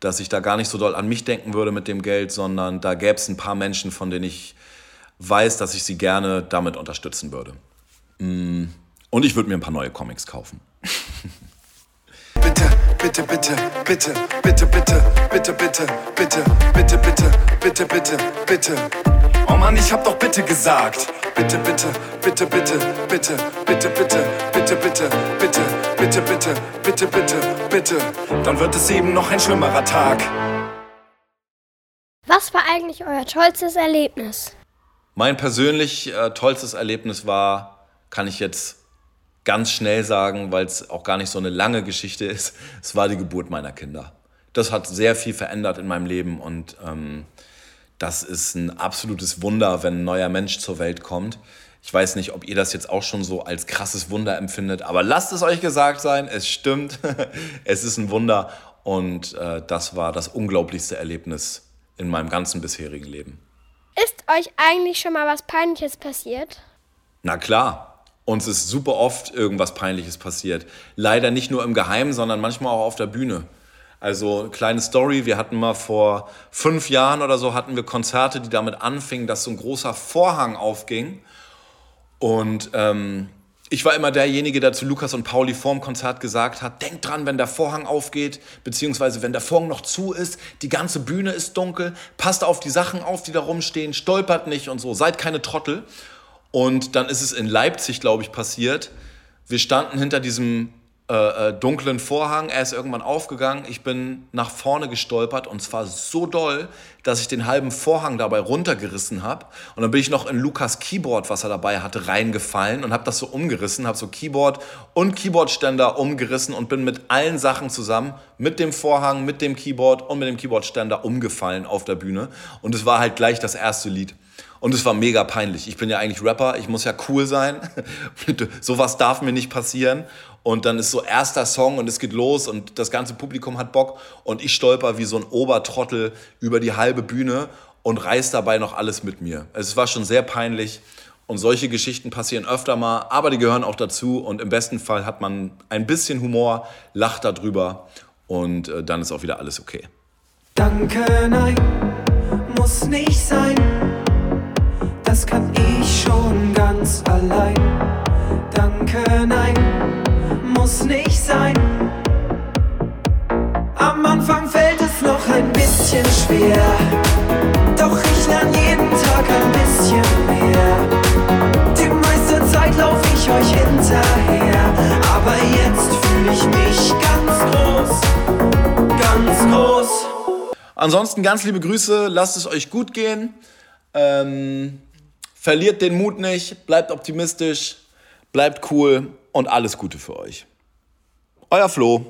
dass 0.00 0.20
ich 0.20 0.28
da 0.28 0.40
gar 0.40 0.56
nicht 0.56 0.68
so 0.68 0.78
doll 0.78 0.94
an 0.94 1.08
mich 1.08 1.24
denken 1.24 1.54
würde 1.54 1.72
mit 1.72 1.88
dem 1.88 2.02
Geld, 2.02 2.32
sondern 2.32 2.80
da 2.80 2.94
gäbe 2.94 3.14
es 3.14 3.28
ein 3.28 3.36
paar 3.36 3.54
Menschen, 3.54 3.90
von 3.90 4.10
denen 4.10 4.24
ich 4.24 4.54
weiß, 5.18 5.56
dass 5.56 5.74
ich 5.74 5.82
sie 5.82 5.98
gerne 5.98 6.42
damit 6.42 6.76
unterstützen 6.76 7.32
würde. 7.32 7.54
Mm. 8.18 8.66
Und 9.10 9.24
ich 9.24 9.34
würde 9.34 9.48
mir 9.48 9.56
ein 9.56 9.60
paar 9.60 9.72
neue 9.72 9.90
Comics 9.90 10.26
kaufen. 10.26 10.60
Bitte, 12.34 12.70
bitte, 12.98 13.22
bitte, 13.22 13.56
bitte, 13.84 14.14
bitte, 14.42 14.66
bitte, 14.66 15.08
bitte, 15.30 15.52
bitte, 15.52 15.86
bitte, 16.14 16.44
bitte, 16.74 16.98
bitte, 16.98 17.30
bitte, 17.60 17.86
bitte, 17.86 18.16
bitte. 18.46 18.74
Oh 19.48 19.56
Mann, 19.56 19.76
ich 19.76 19.92
hab 19.92 20.04
doch 20.04 20.16
bitte 20.18 20.42
gesagt. 20.42 21.08
Bitte, 21.34 21.58
bitte, 21.58 21.88
bitte, 22.22 22.46
bitte, 22.46 22.78
bitte, 23.08 23.36
bitte, 23.66 23.88
bitte, 23.88 24.24
bitte, 24.52 24.76
bitte, 24.76 25.10
bitte, 25.40 25.87
bitte, 25.98 26.22
bitte, 26.22 26.54
bitte, 26.82 27.06
bitte, 27.06 27.36
bitte. 27.70 27.98
Dann 28.44 28.58
wird 28.58 28.74
es 28.74 28.88
eben 28.90 29.12
noch 29.12 29.30
ein 29.30 29.40
schlimmerer 29.40 29.84
Tag. 29.84 30.22
Was 32.26 32.54
war 32.54 32.62
eigentlich 32.70 33.04
euer 33.04 33.24
tollstes 33.26 33.76
Erlebnis? 33.76 34.54
Mein 35.14 35.36
persönlich 35.36 36.14
äh, 36.14 36.30
tollstes 36.30 36.74
Erlebnis 36.74 37.26
war, 37.26 37.88
kann 38.10 38.28
ich 38.28 38.38
jetzt 38.38 38.76
ganz 39.44 39.70
schnell 39.72 40.04
sagen, 40.04 40.52
weil 40.52 40.66
es 40.66 40.88
auch 40.90 41.02
gar 41.02 41.16
nicht 41.16 41.30
so 41.30 41.38
eine 41.38 41.48
lange 41.48 41.82
Geschichte 41.82 42.24
ist, 42.24 42.54
es 42.82 42.94
war 42.94 43.08
die 43.08 43.16
Geburt 43.16 43.50
meiner 43.50 43.72
Kinder. 43.72 44.12
Das 44.52 44.70
hat 44.70 44.86
sehr 44.86 45.16
viel 45.16 45.34
verändert 45.34 45.78
in 45.78 45.86
meinem 45.86 46.06
Leben 46.06 46.40
und 46.40 46.76
ähm, 46.86 47.24
das 47.98 48.22
ist 48.22 48.54
ein 48.54 48.78
absolutes 48.78 49.42
Wunder, 49.42 49.82
wenn 49.82 50.00
ein 50.00 50.04
neuer 50.04 50.28
Mensch 50.28 50.58
zur 50.58 50.78
Welt 50.78 51.02
kommt. 51.02 51.38
Ich 51.82 51.94
weiß 51.94 52.16
nicht, 52.16 52.32
ob 52.32 52.46
ihr 52.46 52.54
das 52.54 52.72
jetzt 52.72 52.90
auch 52.90 53.02
schon 53.02 53.24
so 53.24 53.42
als 53.44 53.66
krasses 53.66 54.10
Wunder 54.10 54.36
empfindet, 54.36 54.82
aber 54.82 55.02
lasst 55.02 55.32
es 55.32 55.42
euch 55.42 55.60
gesagt 55.60 56.00
sein, 56.00 56.28
es 56.28 56.48
stimmt, 56.48 56.98
es 57.64 57.84
ist 57.84 57.96
ein 57.98 58.10
Wunder 58.10 58.52
und 58.82 59.34
äh, 59.34 59.62
das 59.66 59.96
war 59.96 60.12
das 60.12 60.28
unglaublichste 60.28 60.96
Erlebnis 60.96 61.68
in 61.96 62.08
meinem 62.08 62.28
ganzen 62.28 62.60
bisherigen 62.60 63.06
Leben. 63.06 63.38
Ist 64.02 64.24
euch 64.28 64.52
eigentlich 64.56 65.00
schon 65.00 65.12
mal 65.12 65.26
was 65.26 65.42
Peinliches 65.42 65.96
passiert? 65.96 66.60
Na 67.22 67.36
klar, 67.36 68.04
uns 68.24 68.46
ist 68.46 68.68
super 68.68 68.94
oft 68.94 69.34
irgendwas 69.34 69.74
Peinliches 69.74 70.18
passiert. 70.18 70.66
Leider 70.96 71.30
nicht 71.30 71.50
nur 71.50 71.64
im 71.64 71.74
Geheimen, 71.74 72.12
sondern 72.12 72.40
manchmal 72.40 72.72
auch 72.72 72.84
auf 72.84 72.96
der 72.96 73.06
Bühne. 73.06 73.44
Also 74.00 74.48
kleine 74.50 74.80
Story, 74.80 75.26
wir 75.26 75.36
hatten 75.36 75.56
mal 75.56 75.74
vor 75.74 76.28
fünf 76.50 76.88
Jahren 76.88 77.22
oder 77.22 77.38
so 77.38 77.54
hatten 77.54 77.74
wir 77.74 77.82
Konzerte, 77.82 78.40
die 78.40 78.48
damit 78.48 78.80
anfingen, 78.80 79.26
dass 79.26 79.44
so 79.44 79.50
ein 79.50 79.56
großer 79.56 79.94
Vorhang 79.94 80.56
aufging. 80.56 81.20
Und 82.18 82.70
ähm, 82.72 83.28
ich 83.70 83.84
war 83.84 83.94
immer 83.94 84.10
derjenige, 84.10 84.60
der 84.60 84.72
zu 84.72 84.86
Lukas 84.86 85.12
und 85.12 85.24
Pauli 85.24 85.52
vorm 85.52 85.80
Konzert 85.80 86.20
gesagt 86.20 86.62
hat, 86.62 86.80
denkt 86.80 87.06
dran, 87.06 87.26
wenn 87.26 87.36
der 87.36 87.46
Vorhang 87.46 87.86
aufgeht, 87.86 88.40
beziehungsweise 88.64 89.20
wenn 89.20 89.32
der 89.32 89.42
Vorhang 89.42 89.68
noch 89.68 89.82
zu 89.82 90.12
ist, 90.12 90.38
die 90.62 90.70
ganze 90.70 91.00
Bühne 91.00 91.32
ist 91.32 91.56
dunkel, 91.56 91.94
passt 92.16 92.44
auf 92.44 92.60
die 92.60 92.70
Sachen 92.70 93.02
auf, 93.02 93.22
die 93.22 93.32
da 93.32 93.40
rumstehen, 93.40 93.92
stolpert 93.92 94.46
nicht 94.46 94.68
und 94.68 94.80
so, 94.80 94.94
seid 94.94 95.18
keine 95.18 95.42
Trottel. 95.42 95.84
Und 96.50 96.96
dann 96.96 97.06
ist 97.06 97.20
es 97.20 97.32
in 97.32 97.46
Leipzig, 97.46 98.00
glaube 98.00 98.22
ich, 98.22 98.32
passiert. 98.32 98.90
Wir 99.46 99.58
standen 99.58 99.98
hinter 99.98 100.20
diesem 100.20 100.72
äh, 101.10 101.48
äh, 101.48 101.52
dunklen 101.54 102.00
Vorhang. 102.00 102.50
Er 102.50 102.60
ist 102.60 102.74
irgendwann 102.74 103.00
aufgegangen. 103.00 103.64
Ich 103.66 103.82
bin 103.82 104.28
nach 104.32 104.50
vorne 104.50 104.90
gestolpert 104.90 105.46
und 105.46 105.62
zwar 105.62 105.86
so 105.86 106.26
doll, 106.26 106.68
dass 107.02 107.22
ich 107.22 107.28
den 107.28 107.46
halben 107.46 107.70
Vorhang 107.70 108.18
dabei 108.18 108.40
runtergerissen 108.40 109.22
habe. 109.22 109.46
Und 109.74 109.80
dann 109.80 109.90
bin 109.90 110.02
ich 110.02 110.10
noch 110.10 110.26
in 110.26 110.36
Lukas 110.36 110.80
Keyboard, 110.80 111.30
was 111.30 111.44
er 111.44 111.48
dabei 111.48 111.80
hatte, 111.80 112.08
reingefallen 112.08 112.84
und 112.84 112.92
habe 112.92 113.04
das 113.04 113.16
so 113.16 113.26
umgerissen, 113.26 113.86
habe 113.86 113.96
so 113.96 114.08
Keyboard 114.08 114.62
und 114.92 115.16
Keyboardständer 115.16 115.98
umgerissen 115.98 116.52
und 116.52 116.68
bin 116.68 116.84
mit 116.84 117.00
allen 117.08 117.38
Sachen 117.38 117.70
zusammen, 117.70 118.12
mit 118.36 118.60
dem 118.60 118.74
Vorhang, 118.74 119.24
mit 119.24 119.40
dem 119.40 119.56
Keyboard 119.56 120.02
und 120.10 120.18
mit 120.18 120.28
dem 120.28 120.36
Keyboardständer 120.36 121.06
umgefallen 121.06 121.64
auf 121.64 121.86
der 121.86 121.94
Bühne. 121.94 122.28
Und 122.60 122.74
es 122.74 122.84
war 122.84 122.98
halt 122.98 123.16
gleich 123.16 123.38
das 123.40 123.54
erste 123.54 123.88
Lied. 123.88 124.14
Und 124.60 124.74
es 124.74 124.84
war 124.84 124.94
mega 124.94 125.24
peinlich. 125.24 125.68
Ich 125.68 125.76
bin 125.76 125.88
ja 125.88 125.98
eigentlich 125.98 126.22
Rapper, 126.22 126.58
ich 126.58 126.68
muss 126.68 126.84
ja 126.84 126.92
cool 127.08 127.26
sein. 127.26 127.56
Sowas 128.60 128.96
darf 128.96 129.22
mir 129.22 129.32
nicht 129.32 129.50
passieren. 129.50 130.04
Und 130.48 130.64
dann 130.64 130.78
ist 130.78 130.90
so 130.90 131.02
erster 131.02 131.44
Song 131.44 131.76
und 131.76 131.86
es 131.90 131.98
geht 131.98 132.14
los 132.14 132.48
und 132.48 132.78
das 132.78 132.90
ganze 132.90 133.12
Publikum 133.12 133.58
hat 133.58 133.70
Bock 133.70 133.98
und 134.24 134.42
ich 134.42 134.54
stolper 134.54 134.96
wie 134.96 135.04
so 135.04 135.18
ein 135.18 135.24
Obertrottel 135.24 136.14
über 136.40 136.58
die 136.58 136.72
halbe 136.72 137.02
Bühne 137.02 137.50
und 137.82 137.98
reiß 137.98 138.30
dabei 138.30 138.56
noch 138.56 138.74
alles 138.74 139.04
mit 139.04 139.20
mir. 139.20 139.44
Es 139.52 139.76
war 139.76 139.86
schon 139.86 140.06
sehr 140.06 140.22
peinlich 140.22 140.80
und 141.26 141.36
solche 141.36 141.68
Geschichten 141.68 142.08
passieren 142.08 142.46
öfter 142.46 142.76
mal, 142.76 143.08
aber 143.10 143.28
die 143.28 143.36
gehören 143.36 143.62
auch 143.62 143.74
dazu 143.74 144.20
und 144.20 144.40
im 144.40 144.48
besten 144.48 144.78
Fall 144.78 145.04
hat 145.04 145.20
man 145.20 145.50
ein 145.68 145.86
bisschen 145.86 146.22
Humor, 146.22 146.66
lacht 146.94 147.26
darüber 147.26 147.86
und 148.26 148.70
äh, 148.70 148.82
dann 148.82 149.02
ist 149.02 149.12
auch 149.12 149.22
wieder 149.22 149.40
alles 149.40 149.60
okay. 149.60 149.86
Danke, 150.54 151.28
nein, 151.28 151.56
muss 152.56 152.86
nicht 152.86 153.20
sein. 153.20 153.54
Das 155.04 155.26
kann 155.26 155.52
ich 155.52 156.04
schon 156.04 156.54
ganz 156.54 157.04
allein. 157.04 157.54
Danke, 158.54 159.26
nein 159.26 160.07
muss 160.68 160.84
nicht 160.84 161.18
sein. 161.18 161.54
Am 163.76 164.04
Anfang 164.04 164.46
fällt 164.50 164.78
es 164.82 165.00
noch 165.00 165.26
ein 165.30 165.50
bisschen 165.54 166.04
schwer, 166.04 166.62
doch 167.74 167.98
ich 167.98 168.26
lerne 168.26 168.54
jeden 168.54 168.90
Tag 168.90 169.24
ein 169.30 169.52
bisschen 169.52 170.26
mehr. 170.26 170.76
Die 171.74 171.88
meiste 171.88 172.46
Zeit 172.52 172.76
laufe 172.76 173.02
ich 173.14 173.30
euch 173.30 173.50
hinterher, 173.58 174.60
aber 175.14 175.36
jetzt 175.56 175.90
fühle 176.04 176.32
ich 176.32 176.44
mich 176.44 176.92
ganz 177.00 177.32
groß, 177.48 178.00
ganz 179.00 179.50
groß. 179.50 179.88
Ansonsten 180.74 181.22
ganz 181.22 181.44
liebe 181.44 181.60
Grüße, 181.60 182.08
lasst 182.08 182.36
es 182.36 182.46
euch 182.46 182.68
gut 182.68 182.92
gehen. 182.92 183.32
Ähm, 183.94 184.82
verliert 185.34 185.80
den 185.80 185.96
Mut 185.96 186.18
nicht, 186.18 186.66
bleibt 186.66 186.90
optimistisch, 186.90 187.76
bleibt 188.32 188.70
cool 188.70 189.06
und 189.32 189.46
alles 189.46 189.78
Gute 189.78 189.98
für 189.98 190.18
euch. 190.18 190.44
Euer 191.50 191.68
Flo. 191.70 192.04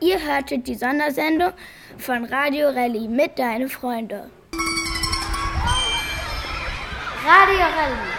Ihr 0.00 0.24
hörtet 0.24 0.68
die 0.68 0.76
Sondersendung 0.76 1.52
von 1.96 2.24
Radio 2.26 2.68
Rallye 2.68 3.08
mit 3.08 3.36
deine 3.36 3.68
Freunde. 3.68 4.30
Radio 7.24 7.64
Rallye. 7.64 8.17